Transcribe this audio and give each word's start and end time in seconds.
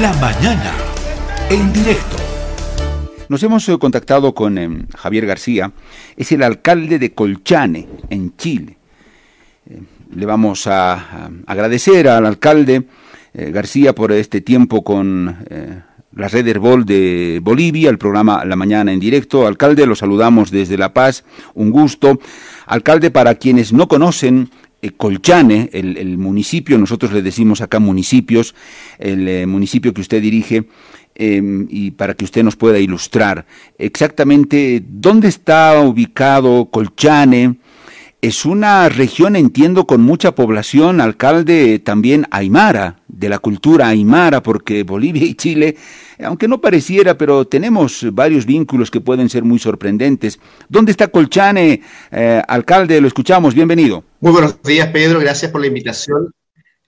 La 0.00 0.12
mañana, 0.14 0.74
en 1.50 1.72
directo. 1.72 2.16
Nos 3.28 3.42
hemos 3.42 3.68
eh, 3.68 3.78
contactado 3.78 4.32
con 4.32 4.56
eh, 4.56 4.86
Javier 4.96 5.26
García, 5.26 5.72
es 6.16 6.30
el 6.30 6.44
alcalde 6.44 7.00
de 7.00 7.14
Colchane, 7.14 7.88
en 8.08 8.36
Chile. 8.36 8.78
Eh, 9.68 9.82
le 10.14 10.26
vamos 10.26 10.66
a, 10.66 11.30
agradecer 11.46 12.08
al 12.08 12.26
alcalde 12.26 12.84
eh, 13.34 13.50
García 13.50 13.94
por 13.94 14.12
este 14.12 14.40
tiempo 14.40 14.84
con 14.84 15.36
eh, 15.50 15.80
la 16.14 16.28
red 16.28 16.46
Herbol 16.46 16.84
de 16.84 17.40
Bolivia, 17.42 17.90
el 17.90 17.98
programa 17.98 18.44
La 18.44 18.56
Mañana 18.56 18.92
en 18.92 19.00
directo. 19.00 19.46
Alcalde, 19.46 19.86
lo 19.86 19.94
saludamos 19.94 20.50
desde 20.50 20.78
La 20.78 20.94
Paz, 20.94 21.24
un 21.54 21.70
gusto. 21.70 22.18
Alcalde, 22.66 23.10
para 23.10 23.34
quienes 23.34 23.72
no 23.72 23.88
conocen, 23.88 24.50
Colchane, 24.96 25.70
el, 25.72 25.96
el, 25.96 26.18
municipio, 26.18 26.78
nosotros 26.78 27.12
le 27.12 27.22
decimos 27.22 27.60
acá 27.60 27.80
municipios, 27.80 28.54
el 28.98 29.26
eh, 29.28 29.46
municipio 29.46 29.92
que 29.92 30.00
usted 30.00 30.22
dirige, 30.22 30.68
eh, 31.20 31.42
y 31.68 31.90
para 31.90 32.14
que 32.14 32.24
usted 32.24 32.44
nos 32.44 32.54
pueda 32.54 32.78
ilustrar 32.78 33.44
exactamente 33.76 34.80
dónde 34.88 35.26
está 35.26 35.80
ubicado 35.80 36.66
Colchane. 36.66 37.56
Es 38.20 38.44
una 38.44 38.88
región, 38.88 39.36
entiendo, 39.36 39.86
con 39.86 40.00
mucha 40.00 40.34
población, 40.34 41.00
alcalde 41.00 41.78
también 41.78 42.26
aymara, 42.32 42.96
de 43.06 43.28
la 43.28 43.38
cultura 43.38 43.86
aymara, 43.86 44.42
porque 44.42 44.82
Bolivia 44.82 45.24
y 45.24 45.34
Chile, 45.34 45.76
aunque 46.24 46.48
no 46.48 46.60
pareciera, 46.60 47.16
pero 47.16 47.46
tenemos 47.46 48.04
varios 48.12 48.44
vínculos 48.44 48.90
que 48.90 49.00
pueden 49.00 49.28
ser 49.28 49.44
muy 49.44 49.60
sorprendentes. 49.60 50.40
¿Dónde 50.68 50.90
está 50.90 51.06
Colchane, 51.08 51.80
eh, 52.10 52.42
alcalde? 52.48 53.00
Lo 53.00 53.06
escuchamos, 53.06 53.54
bienvenido. 53.54 54.02
Muy 54.18 54.32
buenos 54.32 54.60
días, 54.62 54.88
Pedro, 54.88 55.20
gracias 55.20 55.52
por 55.52 55.60
la 55.60 55.68
invitación. 55.68 56.32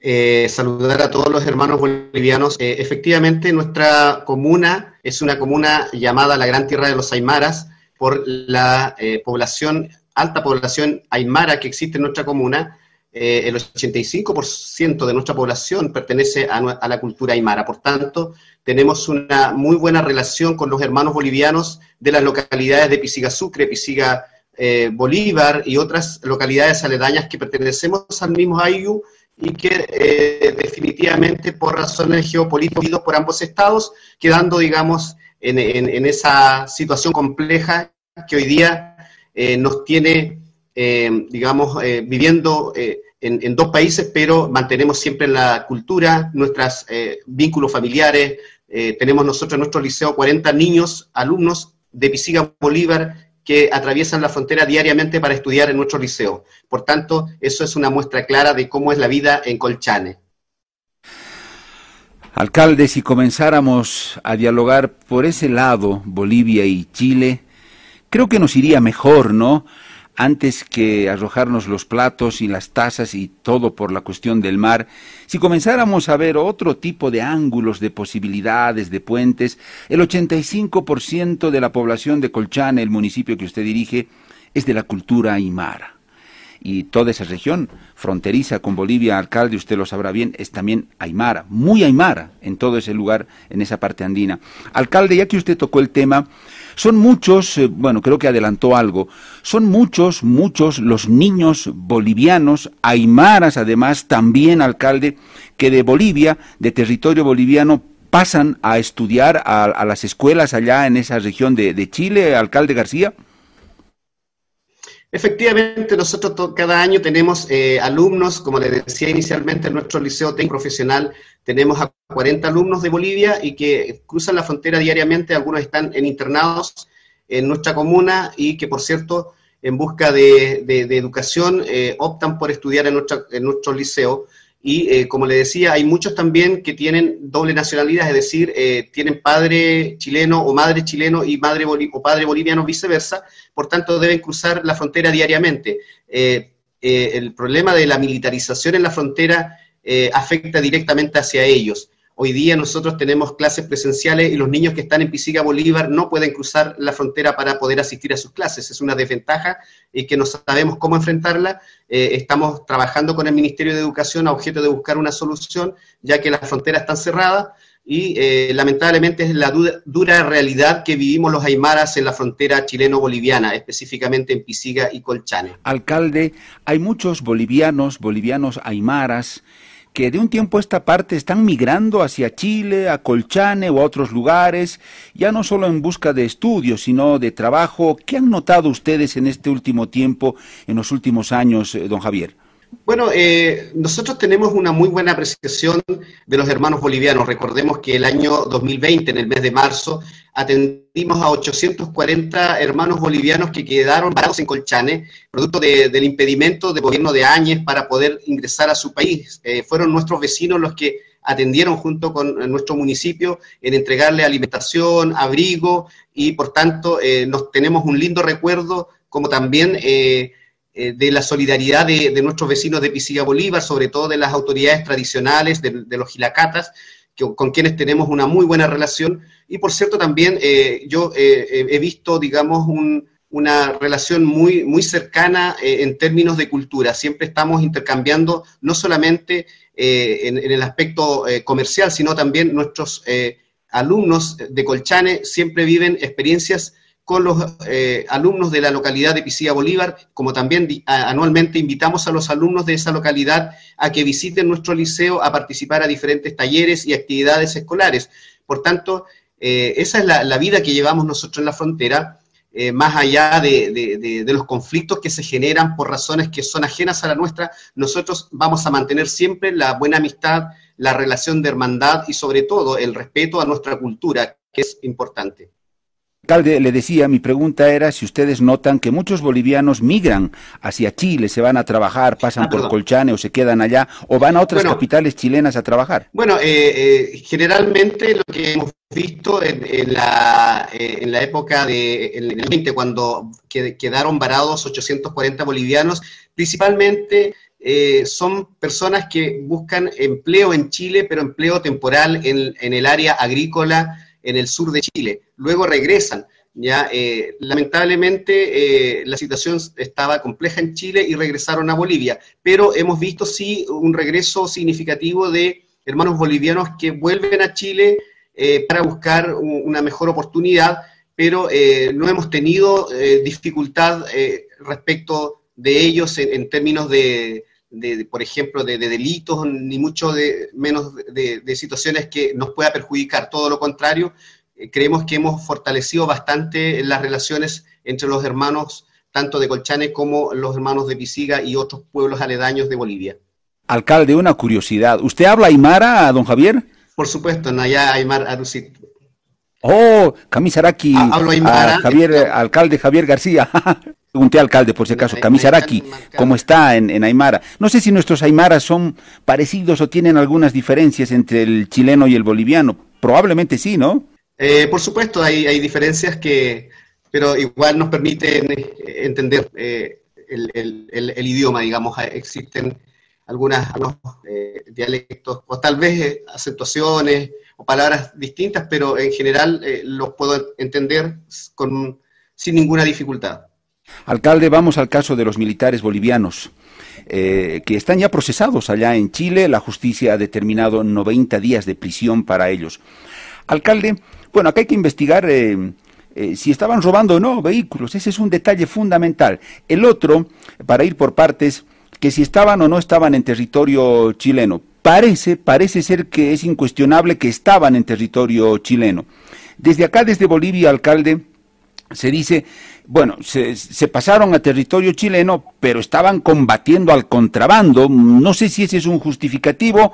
Eh, 0.00 0.48
saludar 0.48 1.00
a 1.02 1.10
todos 1.10 1.28
los 1.28 1.46
hermanos 1.46 1.78
bolivianos. 1.78 2.56
Eh, 2.58 2.76
efectivamente, 2.78 3.52
nuestra 3.52 4.24
comuna 4.26 4.98
es 5.04 5.22
una 5.22 5.38
comuna 5.38 5.86
llamada 5.92 6.36
la 6.36 6.46
Gran 6.46 6.66
Tierra 6.66 6.88
de 6.88 6.96
los 6.96 7.12
Aymaras 7.12 7.68
por 7.98 8.22
la 8.26 8.96
eh, 8.98 9.20
población, 9.22 9.90
alta 10.20 10.42
población 10.42 11.02
aymara 11.10 11.58
que 11.58 11.68
existe 11.68 11.98
en 11.98 12.02
nuestra 12.02 12.24
comuna. 12.24 12.78
Eh, 13.12 13.42
el 13.48 13.56
85% 13.56 15.04
de 15.04 15.12
nuestra 15.12 15.34
población 15.34 15.92
pertenece 15.92 16.46
a, 16.48 16.60
la 16.60 17.00
cultura 17.00 17.34
aymara. 17.34 17.64
Por 17.64 17.78
tanto, 17.78 18.34
tenemos 18.62 19.08
una 19.08 19.52
muy 19.52 19.76
buena 19.76 20.00
relación 20.00 20.56
con 20.56 20.70
los 20.70 20.80
hermanos 20.80 21.12
bolivianos 21.12 21.80
de 21.98 22.12
las 22.12 22.22
localidades 22.22 22.88
de 22.88 22.98
Pisiga 22.98 23.30
Sucre, 23.30 23.66
Pisiga 23.66 24.26
eh, 24.56 24.90
Bolívar 24.92 25.62
y 25.66 25.76
otras 25.76 26.20
localidades 26.22 26.84
aledañas 26.84 27.28
que 27.28 27.38
pertenecemos 27.38 28.04
al 28.20 28.30
mismo 28.30 28.60
Ayu 28.60 29.02
y 29.36 29.54
que 29.54 29.86
eh, 29.88 30.54
definitivamente 30.56 31.52
por 31.52 31.76
razones 31.76 32.30
geopolíticas 32.30 33.00
por 33.00 33.16
ambos 33.16 33.42
estados, 33.42 33.92
quedando, 34.18 34.58
digamos, 34.58 35.16
en 35.42 36.04
esa 36.04 36.68
situación 36.68 37.14
compleja 37.14 37.90
que 38.28 38.36
hoy 38.36 38.44
día 38.44 38.89
eh, 39.34 39.56
nos 39.56 39.84
tiene, 39.84 40.38
eh, 40.74 41.26
digamos, 41.30 41.82
eh, 41.82 42.02
viviendo 42.06 42.72
en, 42.74 43.40
en, 43.42 43.56
dos 43.56 43.68
países, 43.68 44.10
pero 44.12 44.48
mantenemos 44.48 44.98
siempre 44.98 45.28
la 45.28 45.66
cultura, 45.66 46.30
nuestros 46.34 46.86
vínculos 47.26 47.72
familiares. 47.72 48.38
tenemos 48.98 49.24
nosotros 49.24 49.54
en 49.54 49.60
nuestro 49.60 49.80
liceo 49.80 50.14
40 50.14 50.52
niños, 50.52 51.10
alumnos 51.12 51.74
de 51.92 52.10
Pisiga 52.10 52.54
Bolívar, 52.60 53.32
que 53.44 53.68
atraviesan 53.72 54.22
la 54.22 54.28
frontera 54.28 54.64
diariamente 54.64 55.20
para 55.20 55.34
estudiar 55.34 55.70
en 55.70 55.76
nuestro 55.76 55.98
liceo. 55.98 56.44
Por 56.68 56.82
tanto, 56.82 57.28
eso 57.40 57.64
es 57.64 57.76
una 57.76 57.90
muestra 57.90 58.24
clara 58.24 58.54
de 58.54 58.68
cómo 58.68 58.92
es 58.92 58.98
la 58.98 59.08
vida 59.08 59.42
en 59.44 59.58
Colchane. 59.58 60.18
Alcalde, 62.34 62.88
si 62.88 63.02
comenzáramos 63.02 64.20
a 64.22 64.36
dialogar 64.36 64.92
por 64.92 65.26
ese 65.26 65.48
lado, 65.48 66.00
Bolivia 66.04 66.64
y 66.64 66.84
Chile, 66.86 67.42
creo 68.10 68.28
que 68.28 68.40
nos 68.40 68.56
iría 68.56 68.80
mejor, 68.80 69.32
¿no? 69.32 69.64
Antes 70.16 70.64
que 70.64 71.08
arrojarnos 71.08 71.66
los 71.66 71.86
platos 71.86 72.42
y 72.42 72.48
las 72.48 72.70
tazas 72.70 73.14
y 73.14 73.28
todo 73.28 73.74
por 73.74 73.90
la 73.90 74.02
cuestión 74.02 74.42
del 74.42 74.58
mar, 74.58 74.88
si 75.26 75.38
comenzáramos 75.38 76.08
a 76.08 76.16
ver 76.18 76.36
otro 76.36 76.76
tipo 76.76 77.10
de 77.10 77.22
ángulos, 77.22 77.80
de 77.80 77.90
posibilidades, 77.90 78.90
de 78.90 79.00
puentes, 79.00 79.58
el 79.88 80.00
85% 80.00 81.50
de 81.50 81.60
la 81.60 81.72
población 81.72 82.20
de 82.20 82.30
Colchane, 82.30 82.82
el 82.82 82.90
municipio 82.90 83.38
que 83.38 83.46
usted 83.46 83.62
dirige, 83.62 84.08
es 84.52 84.66
de 84.66 84.74
la 84.74 84.82
cultura 84.82 85.34
aymara. 85.34 85.94
Y 86.62 86.84
toda 86.84 87.12
esa 87.12 87.24
región 87.24 87.70
fronteriza 87.94 88.58
con 88.58 88.76
Bolivia, 88.76 89.16
alcalde, 89.16 89.56
usted 89.56 89.78
lo 89.78 89.86
sabrá 89.86 90.12
bien, 90.12 90.34
es 90.36 90.50
también 90.50 90.88
aymara, 90.98 91.46
muy 91.48 91.84
aymara 91.84 92.32
en 92.42 92.58
todo 92.58 92.76
ese 92.76 92.92
lugar, 92.92 93.26
en 93.48 93.62
esa 93.62 93.80
parte 93.80 94.04
andina. 94.04 94.40
Alcalde, 94.74 95.16
ya 95.16 95.26
que 95.26 95.38
usted 95.38 95.56
tocó 95.56 95.80
el 95.80 95.88
tema, 95.88 96.28
son 96.80 96.96
muchos, 96.96 97.58
eh, 97.58 97.66
bueno, 97.66 98.00
creo 98.00 98.18
que 98.18 98.26
adelantó 98.26 98.74
algo, 98.74 99.06
son 99.42 99.66
muchos, 99.66 100.22
muchos 100.22 100.78
los 100.78 101.10
niños 101.10 101.68
bolivianos, 101.74 102.70
aymaras 102.80 103.58
además, 103.58 104.06
también, 104.08 104.62
alcalde, 104.62 105.18
que 105.58 105.70
de 105.70 105.82
Bolivia, 105.82 106.38
de 106.58 106.72
territorio 106.72 107.22
boliviano, 107.22 107.82
pasan 108.08 108.58
a 108.62 108.78
estudiar 108.78 109.42
a, 109.44 109.64
a 109.64 109.84
las 109.84 110.04
escuelas 110.04 110.54
allá 110.54 110.86
en 110.86 110.96
esa 110.96 111.18
región 111.18 111.54
de, 111.54 111.74
de 111.74 111.90
Chile, 111.90 112.34
alcalde 112.34 112.72
García. 112.72 113.12
Efectivamente, 115.12 115.96
nosotros 115.96 116.52
cada 116.54 116.80
año 116.80 117.00
tenemos 117.00 117.50
eh, 117.50 117.80
alumnos, 117.80 118.40
como 118.40 118.60
les 118.60 118.84
decía 118.84 119.10
inicialmente, 119.10 119.66
en 119.66 119.74
nuestro 119.74 119.98
liceo 119.98 120.34
técnico 120.34 120.54
profesional 120.54 121.12
tenemos 121.42 121.80
a 121.80 121.92
40 122.06 122.46
alumnos 122.46 122.80
de 122.82 122.90
Bolivia 122.90 123.38
y 123.42 123.56
que 123.56 124.02
cruzan 124.06 124.36
la 124.36 124.44
frontera 124.44 124.78
diariamente, 124.78 125.34
algunos 125.34 125.62
están 125.62 125.90
en 125.94 126.06
internados 126.06 126.88
en 127.26 127.48
nuestra 127.48 127.74
comuna 127.74 128.32
y 128.36 128.56
que, 128.56 128.68
por 128.68 128.80
cierto, 128.80 129.32
en 129.62 129.76
busca 129.76 130.12
de, 130.12 130.64
educación 130.90 131.64
eh, 131.66 131.96
optan 131.98 132.38
por 132.38 132.52
estudiar 132.52 132.86
en 132.86 133.44
nuestro 133.44 133.72
liceo. 133.72 134.26
Y 134.62 134.90
eh, 134.90 135.08
como 135.08 135.26
le 135.26 135.36
decía, 135.36 135.72
hay 135.72 135.84
muchos 135.84 136.14
también 136.14 136.62
que 136.62 136.74
tienen 136.74 137.30
doble 137.30 137.54
nacionalidad, 137.54 138.08
es 138.08 138.14
decir, 138.14 138.52
eh, 138.54 138.90
tienen 138.92 139.22
padre 139.22 139.96
chileno 139.96 140.42
o 140.42 140.52
madre 140.52 140.84
chileno 140.84 141.24
y 141.24 141.38
madre 141.38 141.64
o 141.64 142.02
padre 142.02 142.26
boliviano 142.26 142.64
viceversa, 142.64 143.24
por 143.54 143.68
tanto 143.68 143.98
deben 143.98 144.18
cruzar 144.18 144.60
la 144.64 144.74
frontera 144.74 145.10
diariamente. 145.10 145.78
Eh, 146.06 146.50
el 146.82 147.34
problema 147.34 147.74
de 147.74 147.86
la 147.86 147.98
militarización 147.98 148.74
en 148.74 148.82
la 148.82 148.90
frontera 148.90 149.58
afecta 150.12 150.60
directamente 150.60 151.18
hacia 151.18 151.44
ellos. 151.44 151.89
Hoy 152.22 152.32
día 152.32 152.54
nosotros 152.54 152.98
tenemos 152.98 153.34
clases 153.34 153.64
presenciales 153.64 154.30
y 154.30 154.36
los 154.36 154.46
niños 154.46 154.74
que 154.74 154.82
están 154.82 155.00
en 155.00 155.10
Pisiga 155.10 155.40
Bolívar 155.40 155.88
no 155.88 156.10
pueden 156.10 156.34
cruzar 156.34 156.76
la 156.76 156.92
frontera 156.92 157.34
para 157.34 157.58
poder 157.58 157.80
asistir 157.80 158.12
a 158.12 158.18
sus 158.18 158.32
clases. 158.32 158.70
Es 158.70 158.82
una 158.82 158.94
desventaja 158.94 159.56
y 159.90 160.06
que 160.06 160.18
no 160.18 160.26
sabemos 160.26 160.76
cómo 160.76 160.96
enfrentarla. 160.96 161.62
Eh, 161.88 162.10
estamos 162.12 162.66
trabajando 162.66 163.16
con 163.16 163.26
el 163.26 163.32
Ministerio 163.32 163.72
de 163.72 163.80
Educación 163.80 164.28
a 164.28 164.32
objeto 164.32 164.60
de 164.60 164.68
buscar 164.68 164.98
una 164.98 165.12
solución, 165.12 165.74
ya 166.02 166.20
que 166.20 166.30
las 166.30 166.46
fronteras 166.46 166.82
están 166.82 166.98
cerradas 166.98 167.46
y 167.86 168.12
eh, 168.18 168.52
lamentablemente 168.52 169.24
es 169.24 169.34
la 169.34 169.50
dura, 169.86 170.22
realidad 170.22 170.84
que 170.84 170.96
vivimos 170.96 171.32
los 171.32 171.42
aymaras 171.42 171.96
en 171.96 172.04
la 172.04 172.12
frontera 172.12 172.66
chileno-boliviana, 172.66 173.54
específicamente 173.54 174.34
en 174.34 174.44
Pisiga 174.44 174.90
y 174.92 175.00
Colchane. 175.00 175.56
Alcalde, 175.62 176.34
hay 176.66 176.78
muchos 176.80 177.22
bolivianos, 177.22 177.98
bolivianos 177.98 178.60
aymaras, 178.62 179.42
que 179.92 180.10
de 180.10 180.18
un 180.18 180.28
tiempo 180.28 180.56
a 180.56 180.60
esta 180.60 180.84
parte 180.84 181.16
están 181.16 181.44
migrando 181.44 182.02
hacia 182.02 182.34
Chile, 182.34 182.88
a 182.88 183.02
Colchane 183.02 183.70
o 183.70 183.80
a 183.80 183.84
otros 183.84 184.12
lugares, 184.12 184.80
ya 185.14 185.32
no 185.32 185.42
solo 185.42 185.66
en 185.66 185.82
busca 185.82 186.12
de 186.12 186.24
estudios, 186.24 186.82
sino 186.82 187.18
de 187.18 187.32
trabajo. 187.32 187.96
¿Qué 188.06 188.18
han 188.18 188.30
notado 188.30 188.68
ustedes 188.68 189.16
en 189.16 189.26
este 189.26 189.50
último 189.50 189.88
tiempo, 189.88 190.36
en 190.66 190.76
los 190.76 190.92
últimos 190.92 191.32
años, 191.32 191.76
don 191.88 192.00
Javier? 192.00 192.36
Bueno, 192.84 193.10
eh, 193.12 193.70
nosotros 193.74 194.18
tenemos 194.18 194.52
una 194.52 194.72
muy 194.72 194.88
buena 194.88 195.12
apreciación 195.12 195.82
de 195.86 196.36
los 196.36 196.48
hermanos 196.48 196.80
bolivianos. 196.80 197.26
Recordemos 197.26 197.78
que 197.78 197.96
el 197.96 198.04
año 198.04 198.44
2020, 198.44 199.10
en 199.10 199.18
el 199.18 199.26
mes 199.26 199.42
de 199.42 199.50
marzo, 199.50 200.00
atendimos 200.34 201.20
a 201.20 201.30
840 201.30 202.60
hermanos 202.60 203.00
bolivianos 203.00 203.50
que 203.50 203.64
quedaron 203.64 204.12
parados 204.12 204.38
en 204.38 204.46
Colchane, 204.46 205.08
producto 205.30 205.60
de, 205.60 205.88
del 205.88 206.04
impedimento 206.04 206.72
del 206.72 206.82
gobierno 206.82 207.12
de 207.12 207.24
Áñez 207.24 207.62
para 207.64 207.88
poder 207.88 208.20
ingresar 208.26 208.70
a 208.70 208.74
su 208.74 208.92
país. 208.92 209.40
Eh, 209.44 209.62
fueron 209.62 209.92
nuestros 209.92 210.20
vecinos 210.20 210.60
los 210.60 210.74
que 210.74 210.98
atendieron 211.22 211.76
junto 211.76 212.12
con 212.12 212.50
nuestro 212.50 212.76
municipio 212.76 213.40
en 213.60 213.74
entregarle 213.74 214.24
alimentación, 214.24 215.14
abrigo 215.16 215.88
y 216.14 216.32
por 216.32 216.52
tanto 216.52 217.00
eh, 217.00 217.26
nos 217.26 217.50
tenemos 217.50 217.84
un 217.84 217.98
lindo 217.98 218.22
recuerdo 218.22 218.88
como 219.08 219.28
también 219.28 219.76
eh, 219.80 220.32
eh, 220.72 220.92
de 220.92 221.10
la 221.10 221.20
solidaridad 221.20 221.84
de, 221.86 222.22
nuestros 222.22 222.48
vecinos 222.48 222.80
de 222.80 222.90
Pisiga 222.90 223.24
Bolívar, 223.24 223.60
sobre 223.60 223.88
todo 223.88 224.06
de 224.06 224.16
las 224.16 224.32
autoridades 224.32 224.84
tradicionales, 224.84 225.60
de, 225.60 225.84
los 225.96 226.08
gilacatas, 226.08 226.70
que, 227.16 227.24
con 227.34 227.50
quienes 227.50 227.74
tenemos 227.74 228.08
una 228.08 228.28
muy 228.28 228.46
buena 228.46 228.68
relación. 228.68 229.20
Y 229.48 229.58
por 229.58 229.72
cierto, 229.72 229.98
también 229.98 230.38
eh, 230.40 230.84
yo 230.86 231.12
eh, 231.16 231.66
he 231.68 231.78
visto, 231.80 232.20
digamos, 232.20 232.68
un, 232.68 233.08
una 233.30 233.72
relación 233.80 234.24
muy, 234.24 234.62
muy 234.62 234.84
cercana 234.84 235.56
eh, 235.60 235.82
en 235.82 235.98
términos 235.98 236.36
de 236.36 236.48
cultura. 236.48 236.94
Siempre 236.94 237.26
estamos 237.26 237.64
intercambiando 237.64 238.44
no 238.60 238.74
solamente 238.74 239.46
en, 239.74 240.36
el 240.36 240.62
aspecto 240.62 241.24
comercial, 241.44 241.90
sino 241.90 242.14
también 242.14 242.54
nuestros 242.54 243.02
alumnos 243.70 244.36
de 244.36 244.64
Colchane 244.64 245.24
siempre 245.24 245.64
viven 245.64 245.96
experiencias 246.02 246.74
con 247.10 247.24
los 247.24 247.56
eh, 247.66 248.06
alumnos 248.08 248.52
de 248.52 248.60
la 248.60 248.70
localidad 248.70 249.16
de 249.16 249.24
Pisilla 249.24 249.52
Bolívar, 249.52 249.96
como 250.14 250.32
también 250.32 250.68
anualmente 250.86 251.58
invitamos 251.58 252.06
a 252.06 252.12
los 252.12 252.30
alumnos 252.30 252.66
de 252.66 252.74
esa 252.74 252.92
localidad 252.92 253.50
a 253.76 253.90
que 253.90 254.04
visiten 254.04 254.46
nuestro 254.46 254.74
liceo 254.74 255.20
a 255.20 255.32
participar 255.32 255.82
a 255.82 255.88
diferentes 255.88 256.36
talleres 256.36 256.86
y 256.86 256.94
actividades 256.94 257.56
escolares. 257.56 258.10
Por 258.46 258.62
tanto, 258.62 259.06
eh, 259.40 259.74
esa 259.78 259.98
es 259.98 260.04
la, 260.04 260.38
vida 260.38 260.62
que 260.62 260.72
llevamos 260.72 261.04
nosotros 261.04 261.38
en 261.38 261.46
la 261.46 261.52
frontera, 261.52 262.20
eh, 262.52 262.70
más 262.70 262.94
allá 262.94 263.40
de, 263.40 263.72
de, 264.24 264.32
los 264.32 264.44
conflictos 264.44 265.00
que 265.00 265.10
se 265.10 265.24
generan 265.24 265.74
por 265.74 265.90
razones 265.90 266.28
que 266.28 266.44
son 266.44 266.62
ajenas 266.62 267.02
a 267.02 267.08
la 267.08 267.16
nuestra, 267.16 267.50
nosotros 267.74 268.28
vamos 268.30 268.64
a 268.66 268.70
mantener 268.70 269.08
siempre 269.08 269.50
la 269.50 269.72
buena 269.72 269.96
amistad, 269.96 270.44
la 270.76 270.92
relación 270.92 271.42
de 271.42 271.48
hermandad 271.48 272.04
y 272.06 272.12
sobre 272.12 272.42
todo 272.42 272.78
el 272.78 272.94
respeto 272.94 273.40
a 273.40 273.46
nuestra 273.46 273.80
cultura, 273.80 274.36
que 274.52 274.60
es 274.60 274.78
importante 274.82 275.50
alcalde, 276.30 276.60
le 276.60 276.70
decía, 276.70 277.08
mi 277.08 277.18
pregunta 277.18 277.72
era 277.72 277.90
si 277.90 278.04
ustedes 278.04 278.40
notan 278.40 278.78
que 278.78 278.90
muchos 278.90 279.20
bolivianos 279.20 279.82
migran 279.82 280.32
hacia 280.60 280.94
Chile, 280.94 281.28
se 281.28 281.40
van 281.40 281.56
a 281.56 281.64
trabajar, 281.64 282.18
pasan 282.18 282.44
ah, 282.44 282.48
por 282.48 282.68
Colchane 282.68 283.12
o 283.12 283.18
se 283.18 283.30
quedan 283.30 283.60
allá, 283.60 283.88
o 284.06 284.18
van 284.18 284.36
a 284.36 284.40
otras 284.40 284.62
capitales 284.62 285.16
chilenas 285.16 285.56
a 285.56 285.62
trabajar. 285.62 286.08
Bueno, 286.12 286.38
eh, 286.38 286.44
eh, 287.14 287.22
generalmente 287.24 288.14
lo 288.14 288.22
que 288.24 288.52
hemos 288.52 288.70
visto 288.88 289.42
en, 289.42 289.92
la, 289.92 290.68
eh, 290.72 290.98
en 291.00 291.10
la 291.10 291.22
época 291.22 291.66
de 291.66 292.06
el 292.06 292.36
20, 292.48 292.72
cuando 292.72 293.30
quedaron 293.48 294.18
varados 294.18 294.66
840 294.66 295.44
bolivianos, 295.44 296.00
principalmente 296.34 297.34
son 298.04 298.54
personas 298.54 299.06
que 299.10 299.40
buscan 299.42 299.90
empleo 299.98 300.54
en 300.54 300.70
Chile, 300.70 301.04
pero 301.04 301.20
empleo 301.20 301.60
temporal 301.60 302.24
en, 302.24 302.54
en 302.58 302.72
el 302.72 302.86
área 302.86 303.12
agrícola 303.12 303.98
en 304.22 304.36
el 304.36 304.46
sur 304.46 304.72
de 304.72 304.80
Chile. 304.80 305.22
Luego 305.36 305.66
regresan. 305.66 306.26
Ya, 306.52 306.88
eh, 306.92 307.36
lamentablemente 307.38 309.00
eh, 309.00 309.06
la 309.06 309.16
situación 309.16 309.58
estaba 309.76 310.20
compleja 310.20 310.60
en 310.60 310.74
Chile 310.74 311.06
y 311.08 311.14
regresaron 311.14 311.70
a 311.70 311.74
Bolivia, 311.74 312.18
pero 312.42 312.74
hemos 312.74 312.98
visto 312.98 313.24
sí 313.24 313.64
un 313.68 313.94
regreso 313.94 314.48
significativo 314.48 315.30
de 315.30 315.64
hermanos 315.86 316.18
bolivianos 316.18 316.70
que 316.76 316.90
vuelven 316.90 317.40
a 317.40 317.54
Chile 317.54 317.98
eh, 318.34 318.66
para 318.68 318.82
buscar 318.82 319.32
una 319.34 319.80
mejor 319.80 320.08
oportunidad, 320.08 320.78
pero 321.14 321.48
no 321.94 322.08
hemos 322.08 322.30
tenido 322.30 322.88
dificultad 323.22 324.06
respecto 324.58 325.42
de 325.54 325.78
ellos 325.80 326.16
en, 326.16 326.48
términos 326.48 326.88
de, 326.88 327.44
por 328.10 328.22
ejemplo, 328.22 328.64
de, 328.64 328.78
delitos, 328.78 329.46
ni 329.46 329.78
mucho 329.78 330.12
de, 330.12 330.50
menos 330.54 330.94
de, 330.94 331.56
situaciones 331.56 332.08
que 332.08 332.34
nos 332.34 332.50
pueda 332.50 332.72
perjudicar. 332.72 333.30
Todo 333.30 333.48
lo 333.48 333.58
contrario, 333.58 334.12
eh, 334.56 334.70
creemos 334.70 335.04
que 335.04 335.16
hemos 335.16 335.46
fortalecido 335.46 336.06
bastante 336.06 336.82
las 336.82 337.00
relaciones 337.00 337.66
entre 337.84 338.08
los 338.08 338.24
hermanos, 338.24 338.86
tanto 339.12 339.38
de 339.38 339.48
Colchane 339.48 339.92
como 339.92 340.34
los 340.34 340.56
hermanos 340.56 340.88
de 340.88 340.96
Pisiga 340.96 341.42
y 341.42 341.56
otros 341.56 341.82
pueblos 341.92 342.20
aledaños 342.20 342.68
de 342.68 342.76
Bolivia. 342.76 343.16
Alcalde, 343.68 344.16
una 344.16 344.34
curiosidad. 344.34 345.00
¿Usted 345.00 345.26
habla 345.26 345.46
aymara, 345.46 346.10
don 346.12 346.24
Javier? 346.24 346.66
Por 346.96 347.06
supuesto, 347.06 347.52
Naya 347.52 347.92
Aymar 347.92 348.26
Arusit. 348.26 348.76
Oh, 349.62 350.12
Camisaraki. 350.28 350.94
Hablo 350.96 351.30
aymara. 351.30 351.78
Javier, 351.78 352.14
alcalde 352.32 352.78
Javier 352.78 353.06
García. 353.06 353.48
Pregunté 354.12 354.40
alcalde, 354.40 354.74
por 354.74 354.88
si 354.88 354.94
acaso, 354.94 355.16
Camisaraki, 355.20 355.84
¿cómo 356.16 356.34
está 356.34 356.74
en, 356.74 356.90
en, 356.90 357.04
Aymara? 357.04 357.40
No 357.60 357.68
sé 357.68 357.80
si 357.80 357.92
nuestros 357.92 358.24
Aymaras 358.24 358.64
son 358.64 358.96
parecidos 359.24 359.80
o 359.80 359.88
tienen 359.88 360.16
algunas 360.16 360.52
diferencias 360.52 361.12
entre 361.12 361.44
el 361.44 361.68
chileno 361.68 362.08
y 362.08 362.16
el 362.16 362.24
boliviano. 362.24 362.76
Probablemente 362.98 363.56
sí, 363.56 363.76
¿no? 363.76 364.04
Eh, 364.36 364.66
por 364.66 364.80
supuesto, 364.80 365.22
hay, 365.22 365.46
hay, 365.46 365.60
diferencias 365.60 366.16
que, 366.16 366.70
pero 367.08 367.36
igual 367.36 367.78
nos 367.78 367.88
permiten 367.88 368.50
eh, 368.50 368.74
entender 369.04 369.48
eh, 369.54 370.02
el, 370.28 370.88
el, 370.90 371.26
idioma, 371.28 371.60
digamos. 371.60 371.96
Existen 371.98 372.76
algunas, 373.28 373.72
algunos 373.72 373.96
dialectos, 374.72 375.42
o 375.46 375.60
tal 375.60 375.76
vez 375.76 376.22
acentuaciones 376.34 377.30
o 377.58 377.64
palabras 377.64 378.18
distintas, 378.18 378.66
pero 378.68 378.98
en 378.98 379.12
general 379.12 379.64
los 379.84 380.14
puedo 380.14 380.54
entender 380.58 381.18
con, 381.54 382.00
sin 382.34 382.56
ninguna 382.56 382.82
dificultad. 382.82 383.42
Alcalde, 384.06 384.48
vamos 384.48 384.78
al 384.78 384.88
caso 384.88 385.16
de 385.16 385.24
los 385.24 385.38
militares 385.38 385.82
bolivianos. 385.82 386.50
Eh, 387.06 387.62
que 387.66 387.76
están 387.76 387.98
ya 387.98 388.10
procesados 388.10 388.70
allá 388.70 388.94
en 388.94 389.10
Chile. 389.10 389.48
La 389.48 389.60
justicia 389.60 390.12
ha 390.12 390.18
determinado 390.18 390.84
90 390.84 391.40
días 391.40 391.66
de 391.66 391.74
prisión 391.74 392.24
para 392.24 392.50
ellos. 392.50 392.80
Alcalde, 393.46 393.96
bueno, 394.32 394.50
acá 394.50 394.60
hay 394.60 394.66
que 394.66 394.74
investigar 394.74 395.28
eh, 395.28 395.72
eh, 396.14 396.36
si 396.36 396.50
estaban 396.50 396.82
robando 396.82 397.16
o 397.16 397.20
no 397.20 397.42
vehículos. 397.42 397.94
Ese 397.94 398.10
es 398.10 398.18
un 398.18 398.30
detalle 398.30 398.66
fundamental. 398.66 399.40
El 399.66 399.84
otro, 399.84 400.26
para 400.66 400.84
ir 400.84 400.96
por 400.96 401.14
partes, 401.14 401.64
que 401.98 402.10
si 402.10 402.22
estaban 402.22 402.60
o 402.62 402.68
no 402.68 402.78
estaban 402.78 403.14
en 403.14 403.22
territorio 403.22 404.12
chileno. 404.12 404.62
Parece, 404.82 405.36
parece 405.36 405.82
ser 405.82 406.06
que 406.06 406.32
es 406.32 406.44
incuestionable 406.44 407.18
que 407.18 407.28
estaban 407.28 407.76
en 407.76 407.84
territorio 407.84 408.56
chileno. 408.58 409.04
Desde 409.58 409.84
acá, 409.84 410.04
desde 410.04 410.26
Bolivia, 410.26 410.70
alcalde, 410.70 411.20
se 411.92 412.10
dice, 412.10 412.44
bueno, 412.86 413.16
se, 413.20 413.56
se, 413.56 413.88
pasaron 413.88 414.34
a 414.34 414.40
territorio 414.40 414.92
chileno, 414.92 415.44
pero 415.58 415.80
estaban 415.80 416.20
combatiendo 416.20 416.92
al 416.92 417.08
contrabando. 417.08 417.88
No 417.88 418.32
sé 418.32 418.48
si 418.48 418.64
ese 418.64 418.76
es 418.76 418.86
un 418.86 418.98
justificativo 419.00 419.92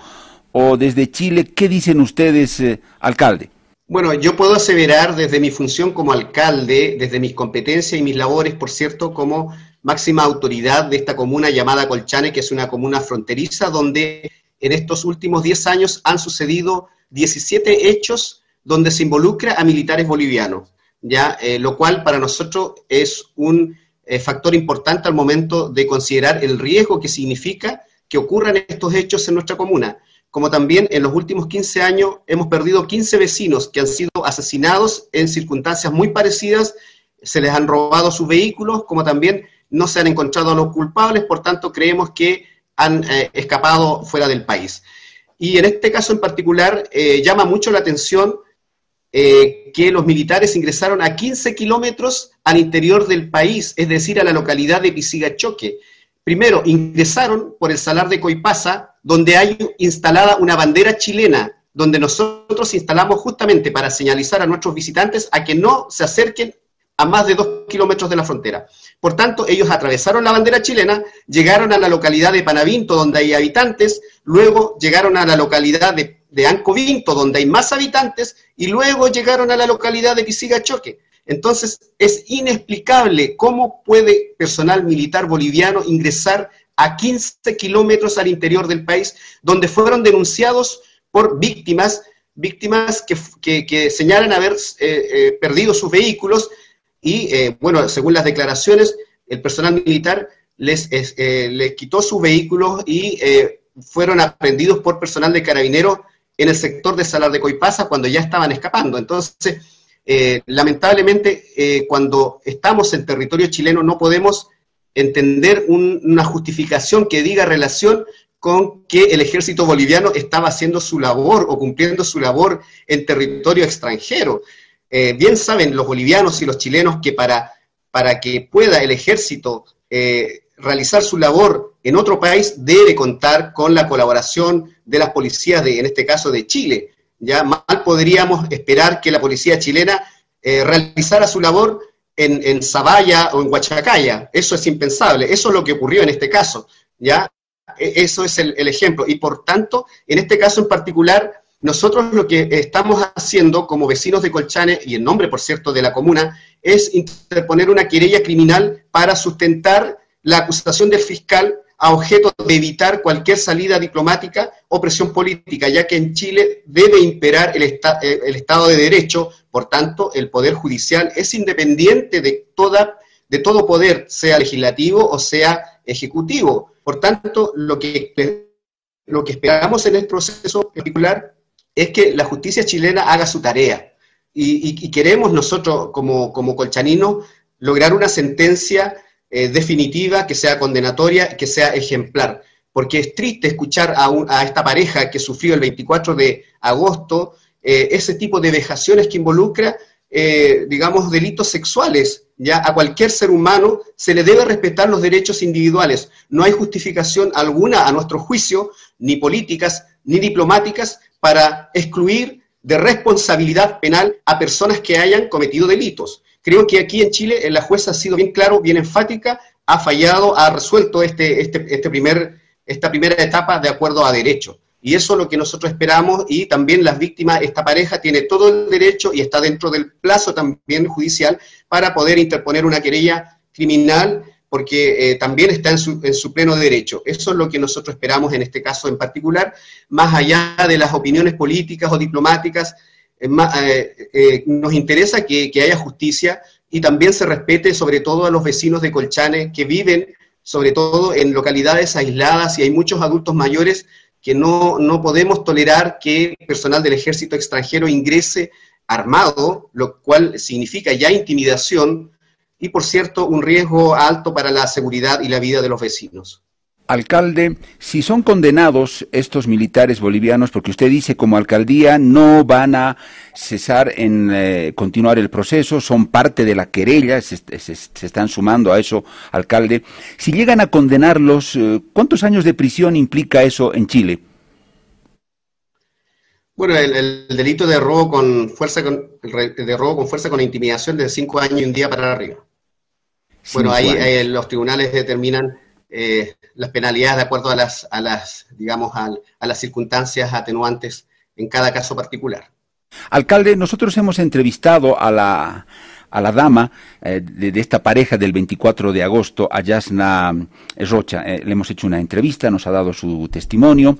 o 0.53 0.77
desde 0.77 1.11
Chile, 1.11 1.45
¿qué 1.45 1.69
dicen 1.69 2.01
ustedes, 2.01 2.61
eh, 2.61 2.81
alcalde? 3.01 3.51
Bueno, 3.89 4.13
yo 4.15 4.37
puedo 4.37 4.55
aseverar 4.55 5.15
desde 5.15 5.39
mi 5.39 5.51
función 5.51 5.93
como 5.93 6.13
alcalde, 6.13 6.97
desde 6.99 7.21
mis 7.21 7.35
competencias 7.35 7.99
y 7.99 8.03
mis 8.03 8.17
labores, 8.17 8.55
por 8.55 8.71
cierto, 8.71 9.15
como 9.15 9.55
máxima 9.83 10.25
autoridad 10.25 10.87
de 10.87 10.97
esta 10.97 11.15
comuna 11.15 11.51
llamada 11.51 11.87
Colchane, 11.87 12.33
que 12.33 12.41
es 12.41 12.51
una 12.51 12.69
comuna 12.69 13.01
fronteriza, 13.01 13.71
donde 13.71 14.31
en 14.59 14.73
estos 14.73 15.05
últimos 15.05 15.43
10 15.43 15.67
años 15.67 16.01
han 16.05 16.19
sucedido 16.19 16.89
17 17.11 17.89
hechos 17.89 18.43
donde 18.65 18.91
se 18.91 19.05
involucra 19.05 19.55
a 19.55 19.65
militares 19.65 20.09
bolivianos 20.09 20.71
ya, 21.01 21.37
eh, 21.41 21.59
lo 21.59 21.77
cual 21.77 22.03
para 22.03 22.19
nosotros 22.19 22.73
es 22.89 23.27
un 23.37 23.77
eh, 24.05 24.19
factor 24.19 24.55
importante 24.55 25.09
al 25.09 25.15
momento 25.15 25.69
de 25.69 25.87
considerar 25.87 26.43
el 26.43 26.59
riesgo 26.59 27.01
que 27.01 27.09
significa 27.09 27.83
que 28.09 28.19
ocurran 28.19 28.57
estos 28.69 28.95
hechos 28.95 29.27
en 29.29 29.35
nuestra 29.35 29.57
comuna. 29.57 29.99
Como 30.31 30.51
también 30.51 30.87
en 30.91 31.03
los 31.03 31.15
últimos 31.15 31.47
15 31.47 31.83
años 31.83 32.17
hemos 32.27 32.47
perdido 32.49 32.87
15 32.87 33.17
vecinos 33.19 33.69
que 33.69 33.81
han 33.81 33.87
sido 33.87 34.11
asesinados 34.25 35.09
en 35.13 35.29
circunstancias 35.29 35.93
muy 35.93 36.09
parecidas, 36.09 36.75
se 37.23 37.41
les 37.41 37.51
han 37.51 37.67
robado 37.67 38.11
sus 38.11 38.29
vehículos, 38.29 38.85
como 38.85 39.03
también 39.03 39.47
no 39.71 39.89
se 39.89 40.01
han 40.01 40.07
encontrado 40.07 40.51
a 40.51 40.55
los 40.55 40.73
culpables, 40.73 41.25
por 41.25 41.43
tanto 41.43 41.73
creemos 41.73 42.11
que 42.11 42.47
han 42.77 43.03
eh, 43.05 43.31
escapado 43.33 44.05
fuera 44.05 44.29
del 44.29 44.45
país. 44.45 44.83
Y 45.39 45.59
en 45.59 45.65
este 45.65 45.91
caso 45.91 46.13
en 46.13 46.21
particular 46.21 46.89
llama 47.23 47.45
mucho 47.45 47.71
la 47.71 47.81
atención 47.81 48.37
eh, 49.19 49.71
que 49.73 49.91
los 49.91 50.05
militares 50.05 50.57
ingresaron 50.57 51.01
a 51.01 51.17
15 51.17 51.55
kilómetros 51.55 52.33
al 52.45 52.59
interior 52.59 53.07
del 53.07 53.31
país, 53.31 53.73
es 53.79 53.89
decir, 53.89 54.21
a 54.21 54.25
la 54.25 54.31
localidad 54.31 54.83
de 54.83 54.93
Pisigachoque. 54.93 55.79
Primero, 56.23 56.61
ingresaron 56.67 57.55
por 57.59 57.71
el 57.71 57.79
salar 57.79 58.11
de 58.11 58.21
Coipasa, 58.21 58.95
donde 59.03 59.39
hay 59.39 59.57
instalada 59.79 60.37
una 60.37 60.55
bandera 60.55 60.99
chilena, 60.99 61.51
donde 61.73 61.99
nosotros 61.99 62.75
instalamos 62.75 63.19
justamente 63.21 63.71
para 63.71 63.89
señalizar 63.89 64.43
a 64.43 64.47
nuestros 64.47 64.75
visitantes 64.75 65.31
a 65.33 65.45
que 65.45 65.55
no 65.55 65.87
se 65.89 66.05
acerquen 66.05 66.55
a 66.99 67.07
más 67.07 67.27
de 67.27 67.37
dos 67.37 67.49
kilómetros 67.71 68.11
de 68.11 68.17
la 68.17 68.25
frontera. 68.25 68.67
Por 69.01 69.17
tanto, 69.17 69.49
ellos 69.49 69.71
atravesaron 69.71 70.25
la 70.25 70.33
bandera 70.33 70.61
chilena, 70.61 71.03
llegaron 71.27 71.73
a 71.73 71.79
la 71.79 71.89
localidad 71.89 72.35
de 72.35 72.43
Panavinto, 72.43 72.95
donde 72.95 73.21
hay 73.21 73.33
habitantes, 73.33 73.99
luego 74.25 74.77
llegaron 74.79 75.17
a 75.17 75.25
la 75.25 75.37
localidad 75.37 75.95
de 75.95 76.17
de 76.37 76.47
Ancovinto, 76.47 77.15
donde 77.15 77.39
hay 77.39 77.47
más 77.47 77.73
habitantes, 77.73 78.37
y 78.57 78.69
luego 78.69 79.09
llegaron 79.09 79.51
a 79.51 79.57
la 79.57 79.67
localidad 79.67 80.17
de 80.17 80.25
Pisigachoque. 80.25 80.99
Entonces, 81.27 81.81
es 81.99 82.25
inexplicable 82.29 83.37
cómo 83.37 83.83
puede 83.85 84.35
personal 84.39 84.85
militar 84.85 85.27
boliviano 85.27 85.83
ingresar 85.85 86.51
a 86.77 86.97
15 86.97 87.57
kilómetros 87.57 88.17
al 88.19 88.29
interior 88.29 88.69
del 88.69 88.85
país, 88.85 89.17
donde 89.43 89.69
fueron 89.69 90.03
denunciados 90.03 90.81
por 91.11 91.39
víctimas, 91.41 92.03
víctimas 92.35 93.03
que, 93.41 93.91
señalan 93.91 94.33
haber 94.33 94.53
eh, 94.53 94.59
eh, 94.79 95.39
perdido 95.41 95.75
sus 95.75 95.91
vehículos 95.91 96.51
y, 97.01 97.35
eh, 97.35 97.57
bueno, 97.61 97.89
según 97.89 98.15
las 98.15 98.25
declaraciones, 98.25 98.97
el 99.27 99.43
personal 99.43 99.75
militar 99.75 100.29
les, 100.57 100.89
les 100.91 101.75
quitó 101.75 102.03
sus 102.03 102.21
vehículos 102.21 102.83
y 102.87 103.19
fueron 103.81 104.21
aprendidos 104.21 104.79
por 104.79 104.99
personal 104.99 105.33
de 105.33 105.43
carabineros 105.43 105.99
en 106.39 106.49
el 106.49 106.57
sector 106.57 106.97
de 106.97 107.05
Salar 107.05 107.31
de 107.31 107.41
Coipasa 107.41 107.89
cuando 107.89 108.09
ya 108.09 108.21
estaban 108.21 108.53
escapando. 108.53 108.99
Entonces, 108.99 109.59
eh, 110.05 110.43
lamentablemente, 110.47 111.47
eh, 111.57 111.87
cuando 111.89 112.41
estamos 112.45 112.93
en 112.95 113.07
territorio 113.07 113.49
chileno 113.49 113.83
no 113.83 113.99
podemos 113.99 114.49
entender 114.95 115.67
una 115.69 116.25
justificación 116.25 117.07
que 117.07 117.23
diga 117.23 117.45
relación 117.45 118.07
con 118.39 118.85
que 118.85 119.05
el 119.05 119.21
ejército 119.21 119.67
boliviano 119.67 120.13
estaba 120.15 120.49
haciendo 120.49 120.81
su 120.81 121.01
labor 121.01 121.47
o 121.49 121.59
cumpliendo 121.59 122.05
su 122.05 122.21
labor 122.21 122.63
en 122.87 123.05
territorio 123.05 123.65
extranjero. 123.65 124.43
Eh, 124.89 125.15
bien 125.15 125.37
saben 125.37 125.75
los 125.75 125.87
bolivianos 125.87 126.41
y 126.41 126.47
los 126.47 126.57
chilenos 126.57 127.01
que 127.03 127.13
para, 127.13 127.53
para 127.91 128.21
que 128.21 128.49
pueda 128.51 128.83
el 128.83 128.91
ejército 128.91 129.65
realizar 130.57 131.03
su 131.03 131.19
labor 131.19 131.75
en 131.83 131.97
otro 131.97 132.19
país 132.19 132.55
debe 132.65 132.95
contar 132.95 133.53
con 133.53 133.75
la 133.75 133.89
colaboración 133.89 134.75
de 134.85 134.99
las 134.99 135.11
policías, 135.11 135.63
de, 135.63 135.79
en 135.79 135.87
este 135.87 136.07
caso 136.07 136.31
de 136.31 136.47
Chile. 136.47 136.91
Ya 137.19 137.43
mal 137.45 137.83
podríamos 137.85 138.47
esperar 138.51 139.01
que 139.01 139.11
la 139.11 139.21
policía 139.21 139.59
chilena 139.59 140.03
eh, 140.43 140.65
realizara 140.65 141.27
su 141.27 141.41
labor 141.41 141.81
en, 142.17 142.41
en 142.43 142.63
Zabaya 142.63 143.31
o 143.33 143.43
en 143.43 143.53
Huachacaya. 143.53 144.31
Eso 144.33 144.55
es 144.55 144.67
impensable. 144.67 145.33
Eso 145.33 145.49
es 145.49 145.55
lo 145.55 145.65
que 145.65 145.73
ocurrió 145.73 146.03
en 146.03 146.09
este 146.09 146.29
caso. 146.29 146.69
¿ya? 146.99 147.31
E, 147.79 147.93
eso 147.97 148.25
es 148.25 148.39
el, 148.39 148.55
el 148.57 148.69
ejemplo. 148.69 149.05
Y 149.07 149.17
por 149.17 149.45
tanto, 149.45 149.87
en 150.07 150.19
este 150.19 150.39
caso 150.39 150.61
en 150.63 150.69
particular, 150.69 151.43
nosotros 151.61 152.13
lo 152.13 152.27
que 152.27 152.49
estamos 152.51 153.03
haciendo 153.15 153.67
como 153.67 153.87
vecinos 153.87 154.23
de 154.23 154.31
Colchane, 154.31 154.79
y 154.85 154.95
en 154.95 155.05
nombre, 155.05 155.29
por 155.29 155.41
cierto, 155.41 155.73
de 155.73 155.83
la 155.83 155.93
comuna, 155.93 156.39
es 156.63 156.95
interponer 156.95 157.71
una 157.71 157.89
querella 157.89 158.23
criminal 158.23 158.85
para 158.91 159.17
sustentar 159.17 159.99
la 160.27 160.39
acusación 160.39 160.91
del 160.91 161.01
fiscal 161.01 161.61
a 161.79 161.95
objeto 161.95 162.33
de 162.45 162.55
evitar 162.57 163.01
cualquier 163.01 163.39
salida 163.39 163.79
diplomática 163.79 164.51
o 164.67 164.81
presión 164.81 165.13
política, 165.13 165.69
ya 165.69 165.87
que 165.87 165.97
en 165.97 166.15
Chile 166.15 166.65
debe 166.67 166.99
imperar 166.99 167.57
el, 167.57 167.63
eh, 167.63 167.81
el 168.03 168.35
Estado 168.35 168.67
de 168.67 168.77
Derecho, 168.77 169.31
por 169.53 169.69
tanto, 169.69 170.11
el 170.15 170.29
Poder 170.29 170.55
Judicial 170.55 171.13
es 171.15 171.33
independiente 171.35 172.21
de, 172.21 172.49
toda, 172.57 172.99
de 173.29 173.39
todo 173.39 173.67
poder, 173.67 174.07
sea 174.09 174.37
legislativo 174.39 175.09
o 175.09 175.19
sea 175.21 175.81
ejecutivo. 175.85 176.73
Por 176.83 176.99
tanto, 176.99 177.53
lo 177.55 177.79
que, 177.79 178.13
lo 179.07 179.23
que 179.23 179.33
esperamos 179.33 179.87
en 179.87 179.95
el 179.95 180.09
proceso 180.09 180.73
particular 180.73 181.37
es 181.73 181.91
que 181.91 182.17
la 182.17 182.25
justicia 182.25 182.65
chilena 182.65 183.13
haga 183.13 183.27
su 183.27 183.41
tarea. 183.41 183.93
Y, 184.35 184.91
queremos 184.91 185.33
nosotros, 185.33 185.91
como, 185.93 186.33
como 186.33 186.57
colchaninos, 186.57 187.25
lograr 187.59 187.95
una 187.95 188.09
sentencia 188.09 188.95
eh, 189.31 189.49
definitiva, 189.49 190.27
que 190.27 190.35
sea 190.35 190.59
condenatoria, 190.59 191.37
que 191.37 191.47
sea 191.47 191.75
ejemplar. 191.75 192.43
Porque 192.73 192.99
es 192.99 193.15
triste 193.15 193.49
escuchar 193.49 193.95
a, 193.97 194.11
a 194.29 194.45
esta 194.45 194.63
pareja 194.63 195.11
que 195.11 195.19
sufrió 195.19 195.55
el 195.55 195.61
24 195.61 196.15
de 196.15 196.45
agosto 196.61 197.35
eh, 197.69 197.97
ese 197.97 198.15
tipo 198.15 198.39
de 198.39 198.53
vejaciones 198.53 199.09
que 199.09 199.17
involucra, 199.17 199.77
eh, 200.09 200.67
digamos, 200.69 201.11
delitos 201.11 201.49
sexuales. 201.49 202.29
Ya 202.37 202.63
a 202.65 202.73
cualquier 202.73 203.11
ser 203.11 203.29
humano 203.29 203.81
se 203.97 204.15
le 204.15 204.23
debe 204.23 204.45
respetar 204.45 204.89
los 204.89 205.03
derechos 205.03 205.43
individuales. 205.43 206.09
No 206.29 206.45
hay 206.45 206.53
justificación 206.53 207.33
alguna, 207.35 207.89
a 207.89 207.91
nuestro 207.91 208.21
juicio, 208.21 208.71
ni 209.01 209.17
políticas 209.17 209.85
ni 210.05 210.21
diplomáticas, 210.21 211.01
para 211.19 211.71
excluir 211.75 212.41
de 212.63 212.79
responsabilidad 212.79 213.81
penal 213.81 214.15
a 214.25 214.39
personas 214.39 214.81
que 214.81 214.99
hayan 214.99 215.29
cometido 215.29 215.67
delitos. 215.67 216.23
Creo 216.47 216.65
que 216.65 216.79
aquí 216.79 217.03
en 217.03 217.11
Chile 217.11 217.51
la 217.51 217.61
jueza 217.61 217.91
ha 217.91 217.95
sido 217.95 218.15
bien 218.15 218.31
claro, 218.31 218.61
bien 218.61 218.77
enfática, 218.77 219.41
ha 219.67 219.81
fallado, 219.81 220.39
ha 220.39 220.49
resuelto 220.49 221.03
este, 221.03 221.41
este, 221.41 221.67
este 221.75 221.91
primer, 221.91 222.41
esta 222.65 222.89
primera 222.89 223.21
etapa 223.21 223.59
de 223.59 223.69
acuerdo 223.69 224.07
a 224.07 224.13
derecho. 224.13 224.61
Y 224.81 224.95
eso 224.95 225.15
es 225.15 225.19
lo 225.19 225.29
que 225.29 225.37
nosotros 225.37 225.73
esperamos 225.73 226.25
y 226.29 226.47
también 226.47 226.85
las 226.85 227.01
víctimas, 227.01 227.43
esta 227.43 227.65
pareja 227.65 228.01
tiene 228.01 228.23
todo 228.23 228.49
el 228.49 228.71
derecho 228.71 229.13
y 229.13 229.23
está 229.23 229.41
dentro 229.41 229.73
del 229.73 229.91
plazo 229.95 230.35
también 230.35 230.87
judicial 230.87 231.37
para 231.67 231.93
poder 231.93 232.17
interponer 232.17 232.65
una 232.65 232.81
querella 232.81 233.41
criminal 233.53 234.23
porque 234.49 235.11
eh, 235.11 235.15
también 235.17 235.51
está 235.51 235.71
en 235.71 235.79
su, 235.79 236.01
en 236.05 236.15
su, 236.15 236.33
pleno 236.33 236.55
derecho. 236.55 237.03
Eso 237.05 237.33
es 237.33 237.37
lo 237.37 237.49
que 237.49 237.59
nosotros 237.59 237.97
esperamos 237.97 238.33
en 238.33 238.43
este 238.43 238.63
caso 238.63 238.87
en 238.87 238.97
particular, 238.97 239.53
más 239.89 240.15
allá 240.15 240.55
de 240.69 240.79
las 240.79 240.95
opiniones 240.95 241.35
políticas 241.35 241.91
o 241.91 241.99
diplomáticas 241.99 242.73
eh, 242.73 242.77
eh, 242.77 242.96
nos 243.21 244.73
interesa 244.73 245.25
que, 245.25 245.51
haya 245.55 245.77
justicia 245.77 246.43
y 246.71 246.81
también 246.81 247.13
se 247.13 247.27
respete 247.27 247.75
sobre 247.75 248.01
todo 248.01 248.27
a 248.27 248.31
los 248.31 248.45
vecinos 248.45 248.83
de 248.83 248.93
Colchane 248.93 249.53
que 249.53 249.65
viven 249.65 250.15
sobre 250.43 250.73
todo 250.73 251.15
en 251.15 251.33
localidades 251.33 251.97
aisladas 251.97 252.59
y 252.59 252.63
hay 252.63 252.71
muchos 252.71 253.03
adultos 253.03 253.35
mayores 253.35 253.87
que 254.23 254.35
no, 254.35 254.79
no 254.79 255.03
podemos 255.03 255.45
tolerar 255.45 255.99
que 256.01 256.37
personal 256.47 256.83
del 256.83 256.93
ejército 256.93 257.37
extranjero 257.37 257.89
ingrese 257.89 258.51
armado, 258.87 259.71
lo 259.73 260.01
cual 260.01 260.39
significa 260.39 260.93
ya 260.93 261.11
intimidación 261.11 262.13
y, 262.59 262.69
por 262.69 262.85
cierto, 262.85 263.27
un 263.27 263.43
riesgo 263.43 263.95
alto 263.95 264.33
para 264.33 264.51
la 264.51 264.67
seguridad 264.67 265.21
y 265.21 265.29
la 265.29 265.41
vida 265.41 265.63
de 265.63 265.69
los 265.69 265.81
vecinos. 265.81 266.46
Alcalde, 266.89 267.57
si 267.79 268.01
son 268.01 268.23
condenados 268.23 269.09
estos 269.11 269.49
militares 269.49 269.99
bolivianos, 270.01 270.51
porque 270.51 270.71
usted 270.71 270.89
dice 270.89 271.17
como 271.17 271.37
alcaldía 271.37 271.99
no 271.99 272.45
van 272.45 272.77
a 272.77 272.97
cesar 273.35 273.93
en 273.97 274.31
eh, 274.33 274.73
continuar 274.75 275.19
el 275.19 275.29
proceso, 275.29 275.81
son 275.81 276.07
parte 276.07 276.45
de 276.45 276.55
la 276.55 276.67
querella, 276.67 277.21
se, 277.21 277.41
están 278.03 278.29
sumando 278.29 278.73
a 278.73 278.79
eso, 278.79 279.05
alcalde. 279.33 279.83
Si 280.17 280.31
llegan 280.33 280.61
a 280.61 280.69
condenarlos, 280.69 281.57
eh, 281.57 281.83
¿cuántos 281.93 282.23
años 282.23 282.45
de 282.45 282.55
prisión 282.55 282.95
implica 282.95 283.43
eso 283.43 283.75
en 283.75 283.87
Chile? 283.89 284.21
Bueno, 286.55 286.77
el, 286.77 287.27
delito 287.29 287.67
de 287.67 287.81
robo 287.81 288.13
con 288.13 288.49
fuerza 288.49 288.83
con, 288.83 289.11
de 289.23 289.77
robo 289.77 289.97
con 289.97 290.09
fuerza 290.09 290.31
con 290.31 290.41
intimidación 290.41 290.97
de 290.97 291.09
cinco 291.09 291.41
años 291.41 291.61
y 291.61 291.65
un 291.65 291.73
día 291.73 291.91
para 291.91 292.13
arriba. 292.13 292.37
Bueno, 293.53 293.73
ahí 293.73 293.91
eh, 293.91 294.25
los 294.25 294.49
tribunales 294.49 294.93
determinan 294.93 295.59
eh, 295.99 296.35
las 296.55 296.69
penalidades 296.69 297.17
de 297.17 297.23
acuerdo 297.23 297.49
a 297.49 297.57
las, 297.57 297.89
a 297.91 298.03
las 298.03 298.49
digamos, 298.51 298.93
a, 298.95 299.09
las 299.41 299.59
circunstancias 299.59 300.35
atenuantes 300.35 301.07
en 301.37 301.49
cada 301.49 301.73
caso 301.73 301.97
particular. 301.97 302.51
Alcalde, 303.09 303.57
nosotros 303.57 303.97
hemos 303.97 304.19
entrevistado 304.19 305.01
a 305.01 305.11
la, 305.11 305.67
a 306.11 306.21
la 306.21 306.33
dama 306.33 306.71
eh, 307.01 307.23
de, 307.23 307.59
esta 307.59 307.83
pareja 307.83 308.19
del 308.19 308.33
24 308.33 308.93
de 308.93 309.03
agosto, 309.03 309.49
a 309.51 309.63
Yasna 309.63 310.35
Rocha. 310.77 311.23
Eh, 311.23 311.41
le 311.43 311.53
hemos 311.53 311.71
hecho 311.71 311.87
una 311.87 311.99
entrevista, 311.99 312.51
nos 312.51 312.67
ha 312.67 312.73
dado 312.73 312.93
su 312.93 313.27
testimonio, 313.29 313.99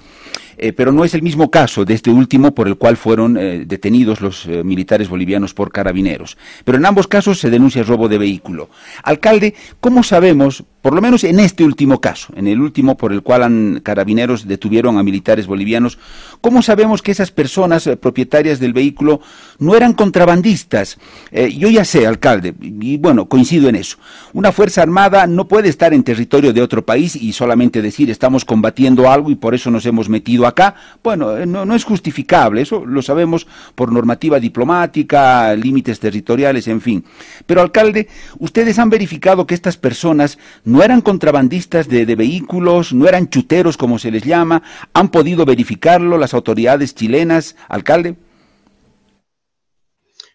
pero 0.77 0.93
no 0.93 1.03
es 1.03 1.15
el 1.15 1.23
mismo 1.23 1.51
caso 1.51 1.87
de 1.87 1.95
este 1.95 2.11
último 2.11 2.55
por 2.55 2.69
el 2.69 2.77
cual 2.77 2.99
fueron 2.99 3.35
detenidos 3.35 4.23
los 4.23 4.47
militares 4.47 5.09
bolivianos 5.09 5.53
por 5.53 5.71
carabineros. 5.71 6.37
Pero 6.65 6.79
en 6.79 6.87
ambos 6.87 7.09
casos 7.09 7.41
se 7.41 7.51
denuncia 7.51 7.83
robo 7.83 8.09
de 8.09 8.17
vehículo. 8.17 8.71
Alcalde, 9.03 9.55
¿cómo 9.81 10.03
sabemos, 10.03 10.65
por 10.83 10.95
lo 10.95 11.01
menos 11.01 11.25
en 11.25 11.41
este 11.41 11.65
último 11.65 12.01
caso, 12.01 12.33
en 12.37 12.47
el 12.47 12.61
último 12.61 12.97
por 12.97 13.13
el 13.13 13.23
cual 13.23 13.43
han, 13.43 13.81
carabineros 13.83 14.47
detuvieron 14.47 14.99
a 14.99 15.03
militares 15.03 15.47
bolivianos, 15.47 15.99
¿cómo 16.41 16.63
sabemos 16.63 17.03
que 17.03 17.11
esas 17.11 17.31
personas 17.31 17.87
eh, 17.87 17.97
propietarias 17.97 18.61
del 18.61 18.73
vehículo 18.73 19.21
no 19.59 19.75
eran 19.75 19.95
contrabandistas? 19.95 20.99
Eh, 21.33 21.53
yo 21.57 21.69
ya 21.69 21.85
sé, 21.85 22.07
alcalde, 22.07 22.55
y 22.61 22.99
bueno, 22.99 23.27
coincido 23.29 23.69
en 23.69 23.77
eso. 23.77 23.99
Una 24.33 24.53
fuerza 24.53 24.83
armada 24.83 25.27
no 25.27 25.49
puede 25.49 25.69
estar 25.69 25.93
en 25.93 26.05
territorio 26.05 26.53
de 26.53 26.63
otro 26.63 26.85
país 26.85 27.17
y 27.17 27.33
solamente 27.33 27.83
decir 27.83 28.11
estamos 28.11 28.45
combatiendo 28.45 29.11
algo 29.11 29.31
y 29.31 29.35
por 29.35 29.55
eso 29.55 29.71
nos 29.71 29.87
hemos 29.87 30.09
metido 30.09 30.47
acá. 30.47 30.77
Bueno, 31.03 31.37
eh, 31.37 31.47
no, 31.47 31.65
no 31.65 31.75
es 31.75 31.85
justificable, 31.85 32.63
eso 32.63 32.85
lo 32.87 33.03
sabemos 33.03 33.47
por 33.75 33.93
normativa 33.93 34.39
diplomática, 34.39 35.55
límites 35.55 35.99
territoriales, 35.99 36.69
en 36.69 36.81
fin. 36.81 37.05
Pero, 37.47 37.61
alcalde, 37.61 38.09
ustedes 38.39 38.79
han 38.79 38.91
verificado 38.91 39.47
que 39.47 39.55
estas 39.55 39.77
personas 39.77 40.39
no 40.65 40.76
eran 40.83 41.01
contrabandistas 41.01 41.89
de, 41.89 42.05
vehículos, 42.17 42.93
no 42.93 43.09
eran 43.09 43.29
chuteros 43.29 43.77
como 43.77 43.99
se 43.99 44.11
les 44.11 44.23
llama, 44.23 44.63
han 44.93 45.11
podido 45.11 45.45
verificarlo 45.45 46.19
las 46.19 46.35
autoridades 46.35 46.95
chilenas, 46.95 47.57
alcalde. 47.69 48.17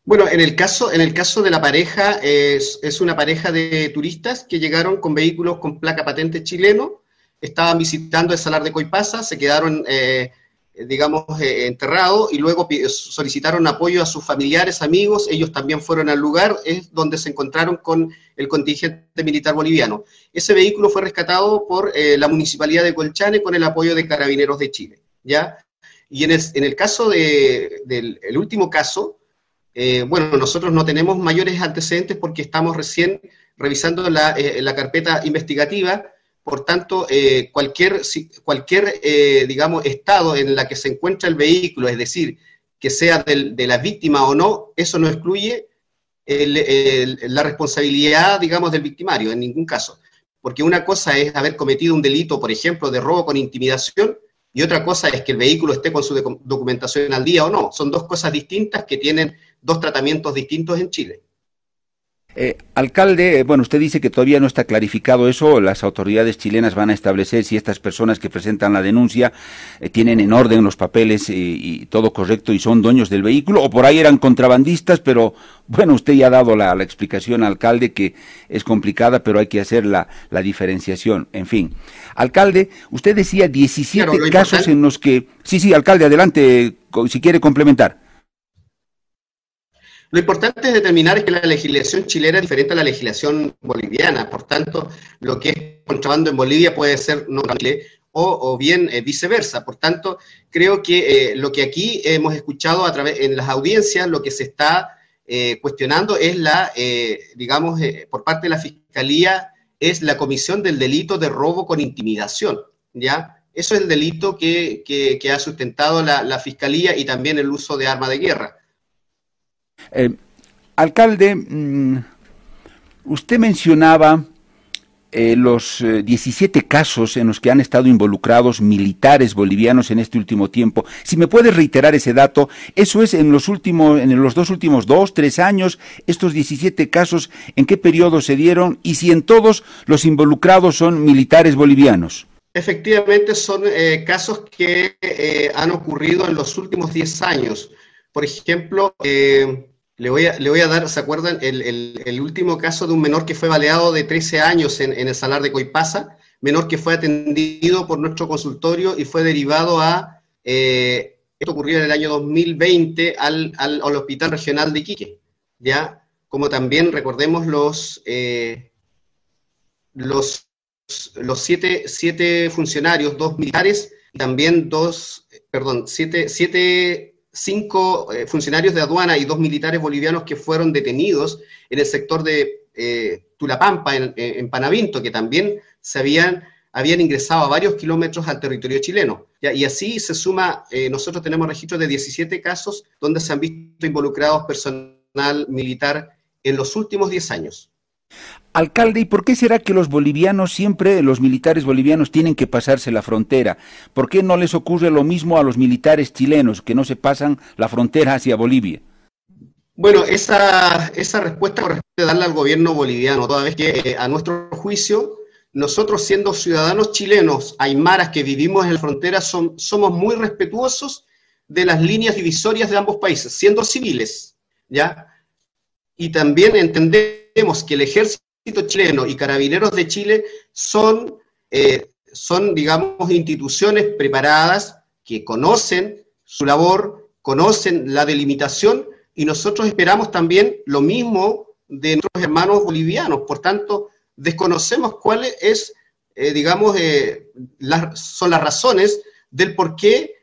Bueno, 0.04 0.28
en 0.28 0.42
el 0.42 0.56
caso, 0.56 0.92
en 0.92 1.02
el 1.02 1.14
caso 1.14 1.42
de 1.42 1.52
la 1.52 1.62
pareja, 1.62 2.20
es, 2.22 3.02
una 3.02 3.16
pareja 3.16 3.52
de 3.52 3.90
turistas 3.90 4.44
que 4.44 4.60
llegaron 4.60 4.98
con 4.98 5.14
vehículos 5.14 5.60
con 5.60 5.80
placa 5.80 6.04
patente 6.04 6.44
chileno, 6.44 7.04
estaban 7.40 7.78
visitando 7.78 8.34
el 8.34 8.40
Salar 8.40 8.64
de 8.64 8.72
Coipasa, 8.72 9.24
se 9.24 9.38
quedaron 9.38 9.84
eh, 9.88 10.32
digamos, 10.88 11.26
eh, 11.40 11.68
enterrado 11.68 12.30
y 12.32 12.38
luego 12.38 12.68
solicitaron 12.88 13.68
apoyo 13.68 14.02
a 14.02 14.06
sus 14.06 14.24
familiares, 14.24 14.82
amigos, 14.82 15.28
ellos 15.30 15.52
también 15.52 15.82
fueron 15.82 16.10
al 16.10 16.20
lugar, 16.20 16.58
es 16.66 16.94
donde 16.94 17.18
se 17.18 17.30
encontraron 17.30 17.78
con 17.78 18.12
el 18.36 18.48
contingente 18.48 19.24
militar 19.24 19.54
boliviano. 19.54 20.04
Ese 20.34 20.54
vehículo 20.54 20.90
fue 20.90 21.02
rescatado 21.02 21.68
por 21.68 21.92
eh, 21.96 22.18
la 22.18 22.28
Municipalidad 22.28 22.84
de 22.84 22.94
Colchane 22.94 23.42
con 23.42 23.56
el 23.56 23.64
apoyo 23.64 23.96
de 23.96 24.08
Carabineros 24.08 24.60
de 24.60 24.72
Chile, 24.72 25.02
¿ya? 25.24 25.58
Y 26.10 26.24
en 26.24 26.32
el, 26.32 26.42
en 26.54 26.64
el 26.64 26.76
caso 26.76 27.10
de, 27.10 27.82
del 27.86 28.20
el 28.22 28.38
último 28.38 28.70
caso, 28.70 29.18
bueno, 30.08 30.36
nosotros 30.36 30.74
no 30.74 30.84
tenemos 30.84 31.18
mayores 31.18 31.62
antecedentes 31.62 32.18
porque 32.18 32.42
estamos 32.42 32.76
recién 32.76 33.22
revisando 33.56 34.10
la, 34.10 34.36
la 34.38 34.76
carpeta 34.76 35.22
investigativa, 35.24 36.04
por 36.44 36.66
tanto, 36.66 37.06
eh, 37.10 37.50
cualquier, 37.52 38.02
cualquier 38.44 39.00
eh, 39.04 39.46
digamos, 39.48 39.86
estado 39.86 40.36
en 40.36 40.56
la 40.56 40.68
que 40.68 40.76
se 40.76 40.90
encuentra 40.90 41.30
el 41.30 41.36
vehículo, 41.36 41.88
es 41.88 41.98
decir, 41.98 42.38
que 42.80 42.90
sea 42.90 43.24
de 43.24 43.68
la 43.68 43.78
víctima 43.78 44.28
o 44.28 44.34
no, 44.34 44.74
eso 44.76 44.98
no 44.98 45.08
excluye 45.08 45.68
la 46.26 47.44
responsabilidad, 47.44 48.40
digamos, 48.40 48.72
del 48.72 48.82
victimario, 48.82 49.32
en 49.32 49.40
ningún 49.40 49.66
caso. 49.66 50.00
porque 50.42 50.64
una 50.64 50.84
cosa 50.84 51.16
es 51.18 51.36
haber 51.36 51.56
cometido 51.56 51.94
un 51.94 52.02
delito, 52.02 52.40
por 52.40 52.52
ejemplo, 52.52 52.90
de 52.90 53.00
robo 53.00 53.26
con 53.26 53.38
intimidación, 53.38 54.18
y 54.54 54.64
otra 54.64 54.84
cosa 54.84 55.08
es 55.10 55.22
que 55.22 55.32
el 55.32 55.38
vehículo 55.38 55.74
esté 55.74 55.94
con 55.94 56.04
su 56.04 56.14
documentación 56.44 57.14
al 57.14 57.24
día 57.24 57.46
o 57.46 57.50
no. 57.50 57.72
Son 57.72 57.90
dos 57.90 58.04
cosas 58.04 58.34
distintas 58.34 58.86
que 58.86 58.98
tienen 58.98 59.38
dos 59.62 59.80
tratamientos 59.80 60.34
distintos 60.34 60.80
en 60.80 60.90
Chile. 60.90 61.22
Eh, 62.36 62.58
alcalde, 62.76 63.40
eh, 63.40 63.44
bueno, 63.44 63.62
usted 63.62 63.80
dice 63.80 64.00
que 64.00 64.10
todavía 64.10 64.40
no 64.40 64.48
está 64.48 64.64
clarificado 64.64 65.28
eso, 65.28 65.60
las 65.60 65.84
autoridades 65.84 66.38
chilenas 66.38 66.76
van 66.76 66.90
a 66.90 66.94
establecer 66.94 67.44
si 67.44 67.58
estas 67.58 67.80
personas 67.80 68.20
que 68.20 68.30
presentan 68.30 68.72
la 68.72 68.82
denuncia 68.82 69.34
eh, 69.82 69.90
tienen 69.90 70.22
en 70.22 70.32
orden 70.32 70.64
los 70.64 70.78
papeles 70.78 71.30
y, 71.30 71.88
todo 71.90 72.14
correcto 72.14 72.54
y 72.54 72.60
son 72.60 72.82
dueños 72.82 73.10
del 73.10 73.22
vehículo, 73.22 73.62
o 73.62 73.70
por 73.70 73.86
ahí 73.86 74.00
eran 74.00 74.18
contrabandistas, 74.18 75.02
pero 75.02 75.34
bueno, 75.68 75.94
usted 75.94 76.14
ya 76.14 76.28
ha 76.28 76.30
dado 76.30 76.56
la, 76.56 76.72
explicación, 76.82 77.44
alcalde, 77.44 77.92
que 77.92 78.16
es 78.48 78.64
complicada, 78.64 79.24
pero 79.24 79.40
hay 79.40 79.48
que 79.48 79.60
hacer 79.60 79.86
la, 79.86 80.08
diferenciación, 80.42 81.28
en 81.34 81.46
fin. 81.46 81.74
Alcalde, 82.16 82.70
usted 82.92 83.16
decía 83.16 83.48
17 83.48 84.30
casos 84.32 84.68
en 84.68 84.82
los 84.82 84.98
que... 84.98 85.28
Sí, 85.44 85.60
sí, 85.60 85.74
alcalde, 85.74 86.06
adelante, 86.06 86.76
si 87.08 87.22
quiere 87.22 87.40
complementar. 87.40 88.01
Lo 90.12 90.20
importante 90.20 90.68
es 90.68 90.74
determinar 90.74 91.18
es 91.18 91.24
que 91.24 91.32
la 91.32 91.42
legislación 91.42 92.06
chilena 92.06 92.38
es 92.38 92.42
diferente 92.42 92.74
a 92.74 92.76
la 92.76 92.84
legislación 92.84 93.56
boliviana, 93.62 94.30
por 94.30 94.44
tanto, 94.44 94.90
lo 95.22 95.40
que 95.40 95.50
es 95.50 95.58
contrabando 95.88 96.30
en 96.30 96.36
Bolivia 96.36 96.76
puede 96.76 96.98
ser 96.98 97.28
no 97.30 97.42
o, 98.12 98.40
o 98.42 98.58
bien 98.58 98.90
eh, 98.92 99.00
viceversa. 99.00 99.64
Por 99.64 99.78
tanto, 99.78 100.20
creo 100.50 100.84
que 100.84 101.32
eh, 101.32 101.36
lo 101.38 101.50
que 101.54 101.64
aquí 101.64 102.02
hemos 102.04 102.36
escuchado 102.36 102.86
a 102.86 102.92
través 102.92 103.22
en 103.22 103.38
las 103.38 103.48
audiencias, 103.48 104.10
lo 104.10 104.22
que 104.22 104.32
se 104.32 104.44
está 104.44 104.98
eh, 105.26 105.60
cuestionando 105.62 106.18
es 106.18 106.38
la, 106.38 106.74
digamos, 107.36 107.80
por 108.10 108.26
parte 108.26 108.48
de 108.48 108.50
la 108.50 108.60
fiscalía, 108.60 109.54
es 109.80 110.02
la 110.02 110.18
comisión 110.18 110.62
del 110.62 110.78
delito 110.78 111.18
de 111.18 111.30
robo 111.30 111.66
con 111.66 111.80
intimidación, 111.80 112.60
¿ya? 112.94 113.38
Eso 113.54 113.76
es 113.76 113.82
el 113.82 113.88
delito 113.88 114.38
que, 114.38 114.84
que, 114.86 115.32
ha 115.32 115.40
sustentado 115.40 116.04
la, 116.04 116.22
la 116.24 116.40
fiscalía 116.40 116.98
y 116.98 117.06
también 117.06 117.40
el 117.40 117.50
uso 117.50 117.78
de 117.78 117.88
arma 117.88 118.10
de 118.10 118.18
guerra. 118.18 118.61
Eh, 119.92 120.10
alcalde, 120.76 121.36
mm, 121.36 121.98
usted 123.06 123.40
mencionaba 123.40 124.24
eh, 125.14 125.36
los 125.36 125.84
17 125.84 126.60
eh, 126.60 126.64
casos 126.64 127.18
en 127.18 127.28
los 127.28 127.42
que 127.42 127.52
han 127.52 127.60
estado 127.60 127.88
involucrados 127.88 128.62
militares 128.62 129.34
bolivianos 129.34 129.92
en 129.92 130.00
este 130.00 130.18
último 130.18 130.50
tiempo. 130.50 130.86
Si 131.04 131.18
me 131.18 131.28
puede 131.28 131.52
reiterar 131.52 131.94
ese 131.96 132.14
dato, 132.14 132.48
eso 132.76 133.04
es 133.04 133.14
en 133.14 133.32
los 133.32 133.50
últimos, 133.50 134.00
en 134.00 134.22
los 134.22 134.36
dos 134.36 134.50
últimos 134.50 134.86
dos, 134.86 135.14
tres 135.14 135.38
años, 135.40 135.80
estos 136.08 136.32
17 136.32 136.90
casos, 136.90 137.30
¿en 137.58 137.66
qué 137.66 137.76
periodo 137.76 138.22
se 138.22 138.38
dieron? 138.38 138.80
Y 138.84 138.96
si 138.96 139.12
en 139.12 139.22
todos 139.22 139.66
los 139.86 140.06
involucrados 140.06 140.78
son 140.78 141.04
militares 141.04 141.56
bolivianos. 141.56 142.28
Efectivamente, 142.54 143.36
son 143.36 143.64
casos 144.06 144.44
que 144.50 144.98
han 145.56 145.72
ocurrido 145.72 146.28
en 146.28 146.36
los 146.36 146.58
últimos 146.58 146.94
10 146.94 147.22
años. 147.22 147.72
Por 148.12 148.26
ejemplo, 148.26 148.94
le 150.02 150.10
voy, 150.10 150.26
a, 150.26 150.40
le 150.40 150.50
voy 150.50 150.62
a 150.62 150.68
dar, 150.68 150.90
¿se 150.90 151.00
acuerdan? 151.00 151.38
El, 151.44 152.20
último 152.22 152.58
caso 152.58 152.88
de 152.88 152.94
un 152.94 153.02
menor 153.02 153.24
que 153.24 153.36
fue 153.36 153.50
baleado 153.50 153.92
de 153.92 154.04
13 154.04 154.42
años 154.42 154.80
en, 154.80 154.94
el 154.94 155.14
salar 155.14 155.44
de 155.44 155.52
Coipasa, 155.52 156.18
menor 156.40 156.68
que 156.68 156.80
fue 156.80 156.96
atendido 156.96 157.86
por 157.86 158.00
nuestro 158.00 158.28
consultorio 158.28 158.98
y 158.98 159.06
fue 159.06 159.24
derivado 159.24 159.80
a, 159.80 160.24
eh, 160.44 161.20
esto 161.38 161.52
ocurrió 161.52 161.78
en 161.78 161.84
el 161.84 161.92
año 161.92 162.10
2020, 162.10 163.14
al, 163.20 163.54
al, 163.60 163.96
Hospital 163.96 164.32
Regional 164.32 164.74
de 164.74 164.80
Iquique, 164.80 165.20
¿ya? 165.60 166.04
Como 166.28 166.50
también 166.50 166.92
recordemos 166.92 167.46
los, 167.46 168.02
eh, 168.06 168.72
los, 169.94 170.48
los 171.14 171.40
siete, 171.40 171.84
siete 171.86 172.50
funcionarios, 172.50 173.20
dos 173.20 173.38
militares, 173.38 173.94
también 174.18 174.68
dos, 174.68 175.28
perdón, 175.52 175.84
siete, 175.86 176.28
siete 176.28 177.21
cinco 177.32 178.12
eh, 178.12 178.28
funcionarios 178.28 178.74
de 178.74 178.82
aduana 178.82 179.18
y 179.18 179.26
dos 179.26 179.40
militares 179.40 179.80
bolivianos 179.80 180.24
que 180.24 180.36
fueron 180.36 180.74
detenidos 180.74 181.40
en 181.70 181.80
el 181.80 181.86
sector 181.86 182.24
de 182.24 182.68
eh, 182.74 183.26
Tulapampa, 183.38 183.96
en, 183.96 184.50
Panavinto, 184.50 185.02
que 185.02 185.12
también 185.12 185.60
se 185.80 186.00
habían, 186.00 186.44
habían 186.72 187.02
ingresado 187.02 187.46
a 187.46 187.50
varios 187.50 187.76
kilómetros 187.76 188.28
al 188.28 188.40
territorio 188.40 188.80
chileno. 188.80 189.28
Y 189.42 189.66
así 189.66 190.00
se 190.00 190.14
suma, 190.14 190.66
eh, 190.70 190.90
nosotros 190.90 191.24
tenemos 191.24 191.48
registros 191.48 191.80
de 191.80 191.88
17 191.88 192.40
casos 192.42 192.84
donde 193.00 193.20
se 193.20 193.34
han 193.34 193.40
visto 193.40 193.88
involucrados 193.88 194.46
personal 194.46 195.48
militar 195.50 196.10
en 196.44 196.56
los 196.56 196.76
últimos 196.76 197.10
10 197.10 197.32
años. 197.32 197.72
Alcalde, 198.54 199.00
¿y 199.00 199.06
por 199.06 199.24
qué 199.24 199.36
será 199.36 199.60
que 199.60 199.74
los 199.74 199.88
bolivianos 199.88 200.52
siempre, 200.52 201.02
los 201.02 201.22
militares 201.22 201.64
bolivianos, 201.64 202.12
tienen 202.12 202.36
que 202.36 202.48
pasarse 202.48 202.92
la 202.92 203.02
frontera? 203.02 203.58
¿Por 203.94 204.10
qué 204.10 204.24
no 204.24 204.36
les 204.36 204.54
ocurre 204.54 204.92
lo 204.92 205.04
mismo 205.04 205.38
a 205.38 205.44
los 205.44 205.58
militares 205.58 206.12
chilenos, 206.12 206.62
que 206.62 206.76
no 206.76 206.84
se 206.84 206.98
pasan 206.98 207.40
la 207.56 207.70
frontera 207.70 208.16
hacia 208.16 208.36
Bolivia? 208.36 208.82
Bueno, 209.76 210.04
esa, 210.04 210.88
esa 210.90 211.22
respuesta 211.22 211.62
corresponde 211.62 212.06
darle 212.06 212.26
al 212.26 212.34
gobierno 212.34 212.74
boliviano, 212.74 213.28
toda 213.28 213.44
vez 213.44 213.56
que 213.56 213.82
eh, 213.86 213.96
a 213.98 214.10
nuestro 214.10 214.50
juicio, 214.52 215.20
nosotros 215.54 216.04
siendo 216.04 216.34
ciudadanos 216.34 216.92
chilenos, 216.92 217.56
aymaras 217.58 218.10
que 218.10 218.24
vivimos 218.24 218.66
en 218.66 218.74
la 218.74 218.80
frontera, 218.80 219.22
somos 219.22 219.92
muy 219.92 220.16
respetuosos 220.16 221.06
de 221.48 221.66
las 221.66 221.82
líneas 221.82 222.16
divisorias 222.16 222.70
de 222.70 222.78
ambos 222.78 222.98
países, 222.98 223.34
siendo 223.34 223.64
civiles, 223.64 224.36
¿ya? 224.70 225.08
Y 225.96 226.10
también 226.10 226.56
entendemos 227.32 227.64
que 227.64 227.76
el 227.76 227.82
ejército 227.82 228.68
chileno 228.68 229.06
y 229.06 229.16
Carabineros 229.16 229.72
de 229.72 229.88
Chile 229.88 230.26
son, 230.52 231.18
eh, 231.50 231.90
son, 232.12 232.54
digamos, 232.54 233.10
instituciones 233.10 233.86
preparadas 233.98 234.78
que 235.04 235.24
conocen 235.24 236.06
su 236.24 236.46
labor, 236.46 237.10
conocen 237.22 237.94
la 237.94 238.06
delimitación 238.06 238.88
y 239.14 239.26
nosotros 239.26 239.68
esperamos 239.68 240.12
también 240.12 240.58
lo 240.66 240.82
mismo 240.82 241.48
de 241.68 241.96
nuestros 241.96 242.24
hermanos 242.24 242.64
bolivianos. 242.64 243.22
Por 243.28 243.40
tanto, 243.40 243.90
desconocemos 244.16 244.98
cuáles 244.98 245.36
es, 245.42 245.74
eh, 246.16 246.34
digamos, 246.34 246.76
eh, 246.78 247.32
son 247.94 248.30
las 248.30 248.42
razones 248.42 249.02
del 249.30 249.56
por 249.56 249.76
qué 249.76 250.16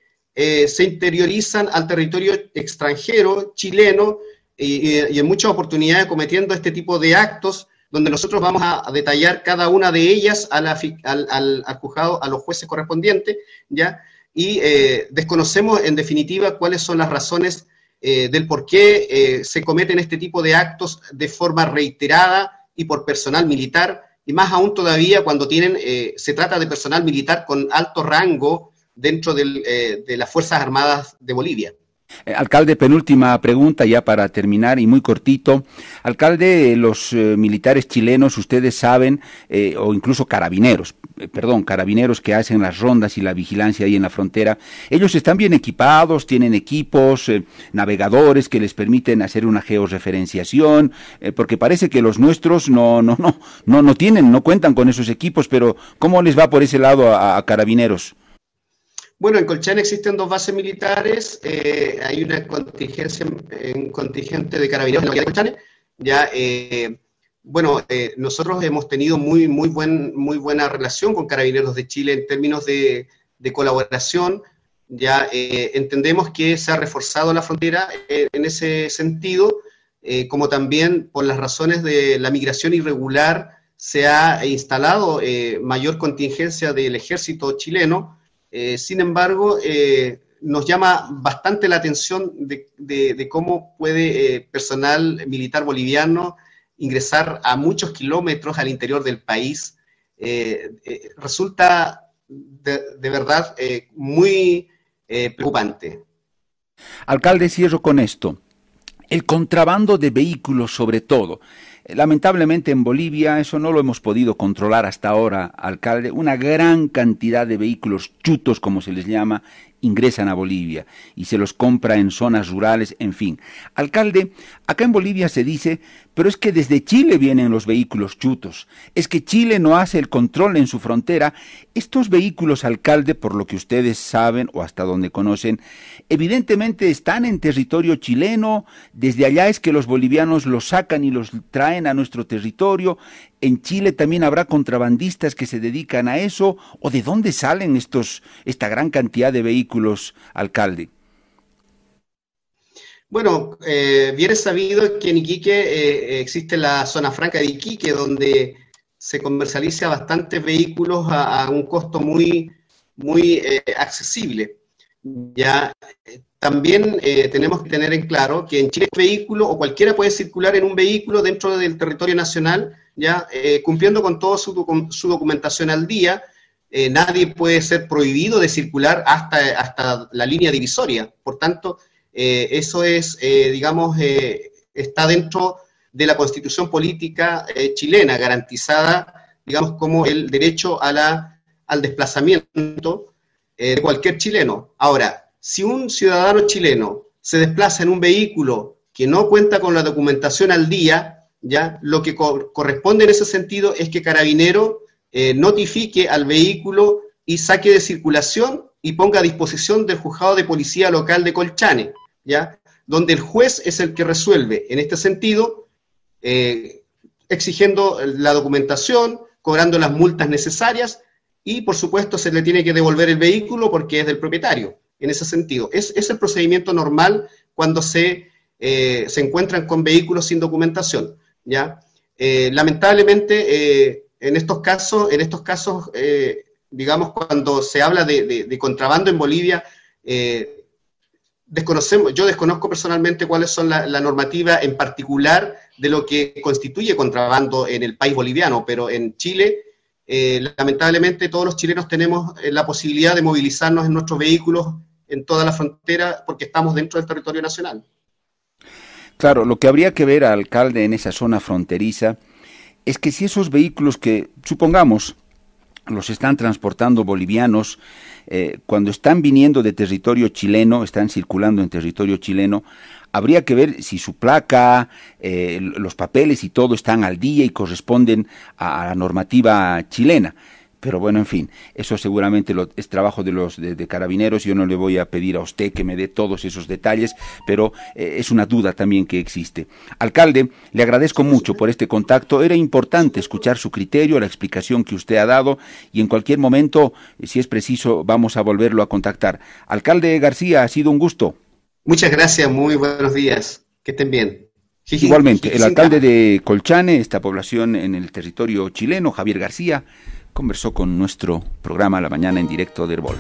se 0.69 0.85
interiorizan 0.85 1.69
al 1.73 1.89
territorio 1.89 2.33
extranjero 2.55 3.55
chileno 3.57 4.21
y, 4.59 5.19
en 5.19 5.27
muchas 5.27 5.53
oportunidades 5.53 6.07
cometiendo 6.07 6.53
este 6.53 6.73
tipo 6.73 6.99
de 6.99 7.15
actos 7.15 7.69
donde 7.91 8.11
nosotros 8.11 8.43
vamos 8.43 8.61
a, 8.63 8.91
detallar 8.93 9.43
cada 9.43 9.69
una 9.69 9.91
de 9.93 10.01
ellas 10.01 10.49
al, 10.51 10.67
al, 10.67 11.79
juzgado, 11.81 12.23
a 12.23 12.29
los 12.29 12.43
jueces 12.43 12.69
correspondientes, 12.69 13.37
¿ya? 13.69 14.03
Y 14.35 14.59
eh, 14.63 15.09
desconocemos 15.11 15.81
en 15.83 15.97
definitiva 15.97 16.59
cuáles 16.59 16.83
son 16.83 16.99
las 16.99 17.09
razones 17.09 17.67
eh, 18.01 18.29
del 18.29 18.47
por 18.47 18.67
qué 18.67 19.07
eh, 19.11 19.45
se 19.45 19.65
cometen 19.65 19.99
este 19.99 20.19
tipo 20.19 20.43
de 20.43 20.55
actos 20.55 21.01
de 21.13 21.29
forma 21.29 21.65
reiterada 21.65 22.67
y 22.77 22.85
por 22.85 23.05
personal 23.05 23.47
militar, 23.47 24.05
y 24.27 24.33
más 24.33 24.53
aún 24.53 24.75
todavía 24.75 25.25
cuando 25.25 25.49
tienen, 25.49 25.79
se 26.17 26.35
trata 26.35 26.59
de 26.59 26.67
personal 26.67 27.03
militar 27.03 27.47
con 27.47 27.67
alto 27.73 28.03
rango 28.03 28.73
dentro 28.95 29.33
de 29.33 30.05
las 30.19 30.31
Fuerzas 30.31 30.61
Armadas 30.61 31.17
de 31.19 31.33
Bolivia. 31.33 31.75
Eh, 32.25 32.35
alcalde, 32.35 32.77
penúltima 32.77 33.39
pregunta 33.41 33.85
ya 33.85 34.05
para 34.05 34.29
terminar 34.29 34.79
y 34.79 34.87
muy 34.87 35.01
cortito. 35.01 35.65
Alcalde, 36.03 36.75
los 36.77 37.13
eh, 37.13 37.37
militares 37.37 37.87
chilenos, 37.87 38.39
ustedes 38.39 38.75
saben, 38.75 39.21
eh, 39.49 39.77
o 39.79 39.95
incluso 39.95 40.27
carabineros, 40.27 40.95
perdón, 41.33 41.63
carabineros 41.65 42.21
que 42.21 42.35
hacen 42.35 42.63
las 42.63 42.79
rondas 42.79 43.19
y 43.19 43.21
la 43.21 43.35
vigilancia 43.35 43.87
ahí 43.87 43.97
en 43.97 44.03
la 44.03 44.11
frontera, 44.11 44.59
ellos 44.91 45.15
están 45.15 45.37
bien 45.37 45.53
equipados, 45.53 46.27
tienen 46.27 46.55
equipos, 46.55 47.31
navegadores 47.73 48.49
que 48.49 48.61
les 48.61 48.75
permiten 48.75 49.23
hacer 49.23 49.45
una 49.45 49.61
georreferenciación, 49.61 50.93
porque 51.35 51.59
parece 51.59 51.91
que 51.91 52.03
los 52.03 52.19
nuestros 52.19 52.71
no, 52.71 53.03
no, 53.03 53.17
no, 53.19 53.39
no, 53.67 53.83
no 53.83 53.95
tienen, 53.95 54.31
no 54.31 54.43
cuentan 54.43 54.75
con 54.75 54.89
esos 54.89 55.09
equipos, 55.09 55.49
pero 55.49 55.77
¿cómo 55.99 56.23
les 56.23 56.39
va 56.39 56.51
por 56.51 56.63
ese 56.63 56.79
lado 56.79 57.15
a 57.15 57.45
carabineros? 57.45 58.15
Bueno, 59.21 59.41
en 59.41 59.47
Colchane 59.47 59.81
existen 59.81 60.17
dos 60.17 60.29
bases 60.29 60.55
militares, 60.55 61.41
eh, 61.43 61.99
hay 62.05 62.23
una 62.23 62.47
contingencia, 62.47 63.27
un 63.75 63.91
contingente 63.91 64.61
de 64.61 64.69
carabineros 64.69 65.03
en 65.03 65.09
la 65.09 65.15
de 65.17 65.25
Colchane. 65.25 65.57
Ya, 65.97 66.31
eh, 66.33 67.01
bueno, 67.43 67.85
eh, 67.89 68.15
nosotros 68.17 68.63
hemos 68.63 68.87
tenido 68.89 69.19
muy, 69.19 69.49
muy, 69.49 69.71
buen, 69.71 70.15
muy 70.15 70.39
buena 70.39 70.69
relación 70.69 71.15
con 71.15 71.27
Carabineros 71.27 71.75
de 71.75 71.89
Chile 71.89 72.13
en 72.13 72.27
términos 72.29 72.65
de, 72.65 73.09
colaboración. 73.53 74.43
Ya 74.89 75.29
entendemos 75.33 76.31
que 76.31 76.57
se 76.57 76.71
ha 76.71 76.77
reforzado 76.77 77.33
la 77.33 77.43
frontera 77.43 77.89
en 78.09 78.45
ese 78.45 78.89
sentido, 78.91 79.63
como 80.29 80.49
también 80.49 81.09
por 81.11 81.25
las 81.25 81.39
razones 81.39 81.83
de 81.83 82.19
la 82.19 82.31
migración 82.31 82.75
irregular 82.75 83.57
se 83.77 84.07
ha 84.07 84.45
instalado 84.45 85.21
mayor 85.63 85.99
contingencia 85.99 86.73
del 86.73 86.97
ejército 86.97 87.57
chileno 87.57 88.18
eh, 88.51 88.79
sin 88.79 89.01
embargo, 89.01 89.59
eh, 89.63 90.21
nos 90.41 90.67
llama 90.67 91.09
bastante 91.11 91.69
la 91.69 91.77
atención 91.77 92.33
de, 92.39 93.29
cómo 93.29 93.77
puede 93.77 94.37
eh, 94.37 94.41
personal 94.41 95.27
militar 95.27 95.65
boliviano 95.65 96.37
ingresar 96.77 97.41
a 97.45 97.57
muchos 97.57 97.91
kilómetros 97.93 98.59
al 98.59 98.69
interior 98.69 99.03
del 99.03 99.21
país 99.21 99.75
resulta 101.17 102.11
de, 102.27 102.97
de 102.99 103.11
verdad 103.11 103.55
muy 103.95 104.69
preocupante. 105.07 106.03
Alcalde, 107.07 107.49
cierro 107.49 107.83
con 107.83 108.01
esto. 108.01 108.39
El 109.09 109.25
contrabando 109.25 109.97
de 109.97 110.11
vehículos 110.11 110.75
sobre 110.75 111.01
todo. 111.01 111.41
Lamentablemente 111.89 112.71
en 112.71 112.85
Bolivia 112.85 113.41
eso 113.41 113.59
no 113.59 113.73
lo 113.73 113.81
hemos 113.81 113.99
podido 114.01 114.37
controlar 114.37 114.85
hasta 114.85 115.09
ahora, 115.09 115.47
alcalde. 115.47 116.11
Una 116.11 116.37
gran 116.37 116.89
cantidad 116.89 117.47
de 117.47 117.57
vehículos 117.57 118.13
chutos, 118.23 118.61
como 118.61 118.83
se 118.83 118.93
les 118.93 119.07
llama, 119.07 119.43
ingresan 119.81 120.29
a 120.29 120.35
Bolivia 120.35 120.87
y 121.15 121.27
se 121.27 121.39
los 121.39 121.53
compra 121.53 121.97
en 121.97 122.11
zonas 122.11 122.49
rurales, 122.49 122.97
en 122.99 123.13
fin. 123.13 123.41
Alcalde, 123.75 124.33
acá 124.67 124.85
en 124.85 124.93
Bolivia 124.93 125.29
se 125.29 125.45
dice, 125.45 125.81
pero 126.15 126.29
es 126.29 126.37
que 126.37 126.51
desde 126.51 126.83
Chile 126.83 127.17
vienen 127.17 127.53
los 127.53 127.65
vehículos 127.65 128.19
chutos, 128.19 128.67
es 128.95 129.07
que 129.07 129.25
Chile 129.25 129.59
no 129.61 129.77
hace 129.77 129.99
el 129.99 130.09
control 130.09 130.57
en 130.57 130.67
su 130.67 130.81
frontera. 130.81 131.33
Estos 131.75 132.09
vehículos, 132.09 132.65
alcalde, 132.65 133.15
por 133.15 133.35
lo 133.35 133.47
que 133.47 133.55
ustedes 133.55 133.99
saben 133.99 134.51
o 134.53 134.63
hasta 134.63 134.83
donde 134.83 135.11
conocen, 135.11 135.61
evidentemente 136.09 136.91
están 136.91 137.25
en 137.25 137.39
territorio 137.39 137.97
chileno, 137.97 138.67
desde 138.93 139.27
allá 139.27 139.49
es 139.49 139.61
que 139.61 139.73
los 139.73 139.87
bolivianos 139.87 140.45
los 140.45 140.69
sacan 140.69 141.05
y 141.05 141.11
los 141.11 141.31
traen 141.51 141.87
a 141.87 141.95
nuestro 141.95 142.27
territorio, 142.27 142.99
en 143.41 143.63
Chile 143.63 143.93
también 143.93 144.25
habrá 144.25 144.47
contrabandistas 144.47 145.37
que 145.37 145.47
se 145.47 145.61
dedican 145.61 146.09
a 146.09 146.19
eso, 146.19 146.57
o 146.81 146.91
de 146.91 147.03
dónde 147.03 147.31
salen 147.33 147.77
estos, 147.77 148.23
esta 148.45 148.69
gran 148.69 148.91
cantidad 148.91 149.33
de 149.33 149.43
vehículos, 149.43 149.68
alcalde. 150.35 150.89
Bueno, 153.09 153.57
eh, 153.67 154.13
bien 154.17 154.33
es 154.33 154.43
sabido 154.43 154.99
que 154.99 155.11
en 155.11 155.19
Iquique 155.19 155.51
eh, 155.51 156.21
existe 156.21 156.57
la 156.57 156.85
zona 156.85 157.11
franca 157.11 157.39
de 157.39 157.47
Iquique, 157.47 157.93
donde 157.93 158.57
se 158.99 159.21
comercializa 159.21 159.89
bastantes 159.89 160.45
vehículos 160.45 161.07
a, 161.09 161.49
un 161.51 161.65
costo 161.67 162.01
muy, 162.01 162.51
muy 162.97 163.35
eh, 163.45 163.63
accesible. 163.77 164.57
Ya 165.03 165.73
también 166.39 166.99
tenemos 167.33 167.63
que 167.63 167.71
tener 167.71 167.93
en 167.93 168.07
claro 168.07 168.45
que 168.45 168.61
en 168.61 168.71
Chile 168.71 168.89
el 168.93 168.99
vehículo 168.99 169.49
o 169.49 169.57
cualquiera 169.57 169.97
puede 169.97 170.11
circular 170.11 170.55
en 170.57 170.65
un 170.65 170.75
vehículo 170.75 171.23
dentro 171.23 171.57
del 171.57 171.79
territorio 171.79 172.15
nacional 172.15 172.77
¿ya? 172.99 173.29
Eh, 173.33 173.63
cumpliendo 173.63 174.03
con 174.03 174.19
toda 174.19 174.37
su, 174.37 174.53
documentación 174.53 175.71
al 175.71 175.87
día. 175.87 176.23
Eh, 176.71 176.91
nadie 176.91 177.29
puede 177.29 177.61
ser 177.63 177.89
prohibido 177.89 178.39
de 178.39 178.49
circular 178.49 179.03
hasta, 179.07 179.37
hasta 179.59 180.09
la 180.13 180.27
línea 180.27 180.51
divisoria. 180.51 181.13
Por 181.23 181.39
tanto, 181.39 181.79
eh, 182.13 182.49
eso 182.53 182.85
es, 182.85 183.19
digamos, 183.19 183.97
está 184.75 185.07
dentro 185.07 185.57
de 185.93 186.07
la 186.07 186.17
constitución 186.17 186.71
política 186.71 187.47
chilena, 187.75 188.19
garantizada, 188.19 189.35
digamos, 189.47 189.75
como 189.79 190.05
el 190.05 190.29
derecho 190.29 190.83
a 190.83 190.93
la, 190.93 191.41
al 191.67 191.81
desplazamiento 191.81 193.15
de 193.57 193.81
cualquier 193.81 194.19
chileno. 194.19 194.75
Ahora, 194.79 195.31
si 195.41 195.63
un 195.63 195.89
ciudadano 195.89 196.47
chileno 196.47 197.07
se 197.21 197.39
desplaza 197.39 197.83
en 197.83 197.89
un 197.89 198.01
vehículo 198.01 198.79
que 198.93 199.07
no 199.07 199.29
cuenta 199.29 199.61
con 199.61 199.75
la 199.75 199.83
documentación 199.83 200.51
al 200.51 200.69
día, 200.69 201.29
¿ya? 201.41 201.79
Lo 201.83 202.03
que 202.03 202.15
corresponde 202.15 203.05
en 203.05 203.11
ese 203.11 203.25
sentido 203.25 203.75
es 203.77 203.91
que 203.91 204.03
Carabinero 204.03 204.81
eh, 205.11 205.33
notifique 205.33 206.09
al 206.09 206.27
vehículo 206.27 207.03
y 207.25 207.39
saque 207.39 207.71
de 207.71 207.81
circulación 207.81 208.65
y 208.83 208.93
ponga 208.93 209.21
a 209.21 209.23
disposición 209.23 209.87
del 209.87 209.97
juzgado 209.97 210.37
de 210.37 210.45
policía 210.45 210.91
local 210.91 211.25
de 211.25 211.33
Colchane, 211.33 211.93
¿ya? 212.25 212.59
Donde 212.87 213.15
el 213.15 213.21
juez 213.21 213.63
es 213.65 213.81
el 213.81 213.95
que 213.95 214.05
resuelve 214.05 214.67
en 214.69 214.79
este 214.79 214.97
sentido, 214.97 215.69
eh, 216.21 216.83
exigiendo 217.29 218.01
la 218.05 218.35
documentación, 218.35 219.21
cobrando 219.41 219.79
las 219.79 219.93
multas 219.93 220.29
necesarias 220.29 221.01
y, 221.43 221.63
por 221.63 221.75
supuesto, 221.75 222.19
se 222.19 222.31
le 222.31 222.43
tiene 222.43 222.63
que 222.63 222.75
devolver 222.75 223.09
el 223.09 223.17
vehículo 223.17 223.71
porque 223.71 224.01
es 224.01 224.07
del 224.07 224.19
propietario, 224.19 224.79
en 225.01 225.09
ese 225.09 225.25
sentido. 225.25 225.71
Es, 225.73 225.93
es 225.97 226.11
el 226.11 226.19
procedimiento 226.19 226.75
normal 226.75 227.29
cuando 227.55 227.81
se, 227.81 228.29
eh, 228.59 229.07
se 229.09 229.21
encuentran 229.23 229.67
con 229.67 229.83
vehículos 229.83 230.27
sin 230.27 230.39
documentación. 230.39 231.17
¿ya? 231.45 231.81
Lamentablemente, 232.19 234.08
en 234.21 234.37
estos 234.37 234.61
casos, 234.61 235.13
en 235.13 235.21
estos 235.21 235.43
casos 235.43 235.91
eh, 235.95 236.45
digamos, 236.71 237.13
cuando 237.13 237.63
se 237.63 237.83
habla 237.83 238.05
de, 238.05 238.59
contrabando 238.59 239.11
en 239.11 239.19
Bolivia, 239.19 239.65
desconocemos, 241.47 242.13
yo 242.13 242.27
desconozco 242.27 242.69
personalmente 242.69 243.27
cuáles 243.27 243.51
son 243.51 243.71
la, 243.71 244.01
normativa 244.01 244.59
en 244.61 244.77
particular 244.77 245.57
de 245.79 245.89
lo 245.89 246.05
que 246.05 246.35
constituye 246.43 246.95
contrabando 246.95 247.67
en 247.67 247.83
el 247.83 247.97
país 247.97 248.15
boliviano, 248.15 248.65
pero 248.67 248.91
en 248.91 249.17
Chile, 249.17 249.65
lamentablemente 250.07 251.31
todos 251.31 251.47
los 251.47 251.57
chilenos 251.57 251.89
tenemos 251.89 252.35
la 252.51 252.67
posibilidad 252.67 253.15
de 253.15 253.23
movilizarnos 253.23 253.87
en 253.87 253.95
nuestros 253.95 254.19
vehículos 254.19 254.75
en 255.09 255.25
toda 255.25 255.45
la 255.45 255.53
frontera 255.53 256.23
porque 256.27 256.45
estamos 256.45 256.75
dentro 256.75 257.01
del 257.01 257.09
territorio 257.09 257.43
nacional. 257.43 257.83
Claro, 259.17 259.45
lo 259.45 259.59
que 259.59 259.67
habría 259.67 259.95
que 259.95 260.05
ver, 260.05 260.25
al 260.25 260.39
alcalde, 260.39 260.85
en 260.85 260.93
esa 260.93 261.11
zona 261.11 261.41
fronteriza, 261.41 262.19
es 262.89 262.97
que 262.97 263.13
si 263.13 263.27
esos 263.27 263.51
vehículos 263.51 263.99
que, 263.99 264.31
supongamos, 264.45 265.15
los 265.89 266.09
están 266.09 266.39
transportando 266.39 267.05
bolivianos, 267.05 267.79
eh, 268.27 268.61
cuando 268.65 268.91
están 268.91 269.21
viniendo 269.21 269.63
de 269.63 269.75
territorio 269.75 270.29
chileno, 270.29 270.83
están 270.83 271.11
circulando 271.11 271.61
en 271.61 271.69
territorio 271.69 272.17
chileno, 272.17 272.65
habría 273.13 273.45
que 273.45 273.55
ver 273.55 273.83
si 273.83 273.99
su 273.99 274.15
placa, 274.15 274.89
eh, 275.21 275.59
los 275.61 275.95
papeles 275.97 276.45
y 276.45 276.49
todo 276.49 276.75
están 276.75 277.05
al 277.05 277.19
día 277.19 277.45
y 277.45 277.51
corresponden 277.51 278.27
a 278.57 278.87
la 278.87 278.95
normativa 278.95 279.87
chilena. 279.91 280.35
Pero 280.81 281.01
bueno, 281.01 281.19
en 281.19 281.27
fin, 281.27 281.51
eso 281.75 281.99
seguramente 281.99 282.55
lo, 282.55 282.69
es 282.77 282.89
trabajo 282.89 283.25
de 283.25 283.33
los 283.33 283.57
de, 283.61 283.87
carabineros. 283.89 284.45
Yo 284.45 284.55
no 284.55 284.65
le 284.65 284.77
voy 284.77 284.99
a 284.99 285.11
pedir 285.11 285.37
a 285.37 285.41
usted 285.41 285.73
que 285.73 285.83
me 285.83 285.97
dé 285.97 286.07
todos 286.07 286.45
esos 286.45 286.69
detalles, 286.69 287.15
pero 287.47 287.73
eh, 287.97 288.17
es 288.19 288.31
una 288.31 288.47
duda 288.47 288.73
también 288.73 289.07
que 289.07 289.19
existe. 289.19 289.67
Alcalde, 289.99 290.51
le 290.73 290.83
agradezco 290.83 291.25
mucho 291.25 291.55
por 291.55 291.69
este 291.69 291.89
contacto. 291.89 292.43
Era 292.43 292.55
importante 292.55 293.19
escuchar 293.19 293.59
su 293.59 293.71
criterio, 293.71 294.21
la 294.21 294.27
explicación 294.27 294.85
que 294.85 294.95
usted 294.95 295.17
ha 295.17 295.27
dado 295.27 295.59
y 295.93 296.01
en 296.01 296.07
cualquier 296.07 296.39
momento, 296.39 296.93
si 297.25 297.41
es 297.41 297.49
preciso, 297.49 298.05
vamos 298.05 298.37
a 298.37 298.43
volverlo 298.43 298.83
a 298.83 298.89
contactar. 298.89 299.41
Alcalde 299.67 300.19
García, 300.21 300.63
ha 300.63 300.69
sido 300.69 300.91
un 300.91 300.99
gusto. 300.99 301.35
Muchas 301.85 302.11
gracias, 302.11 302.51
muy 302.51 302.77
buenos 302.77 303.15
días. 303.15 303.65
Que 303.83 303.93
estén 303.93 304.11
bien. 304.11 304.49
Igualmente, 304.91 305.55
el 305.55 305.63
alcalde 305.63 306.01
de 306.01 306.41
Colchane, 306.43 306.97
esta 306.97 307.21
población 307.21 307.77
en 307.77 307.95
el 307.95 308.11
territorio 308.11 308.71
chileno, 308.71 309.11
Javier 309.11 309.39
García, 309.39 309.85
conversó 310.33 310.73
con 310.73 310.99
nuestro 310.99 311.43
programa 311.63 312.01
La 312.01 312.09
Mañana 312.09 312.41
en 312.41 312.49
directo 312.49 312.87
de 312.87 312.95
Herbol. 312.95 313.17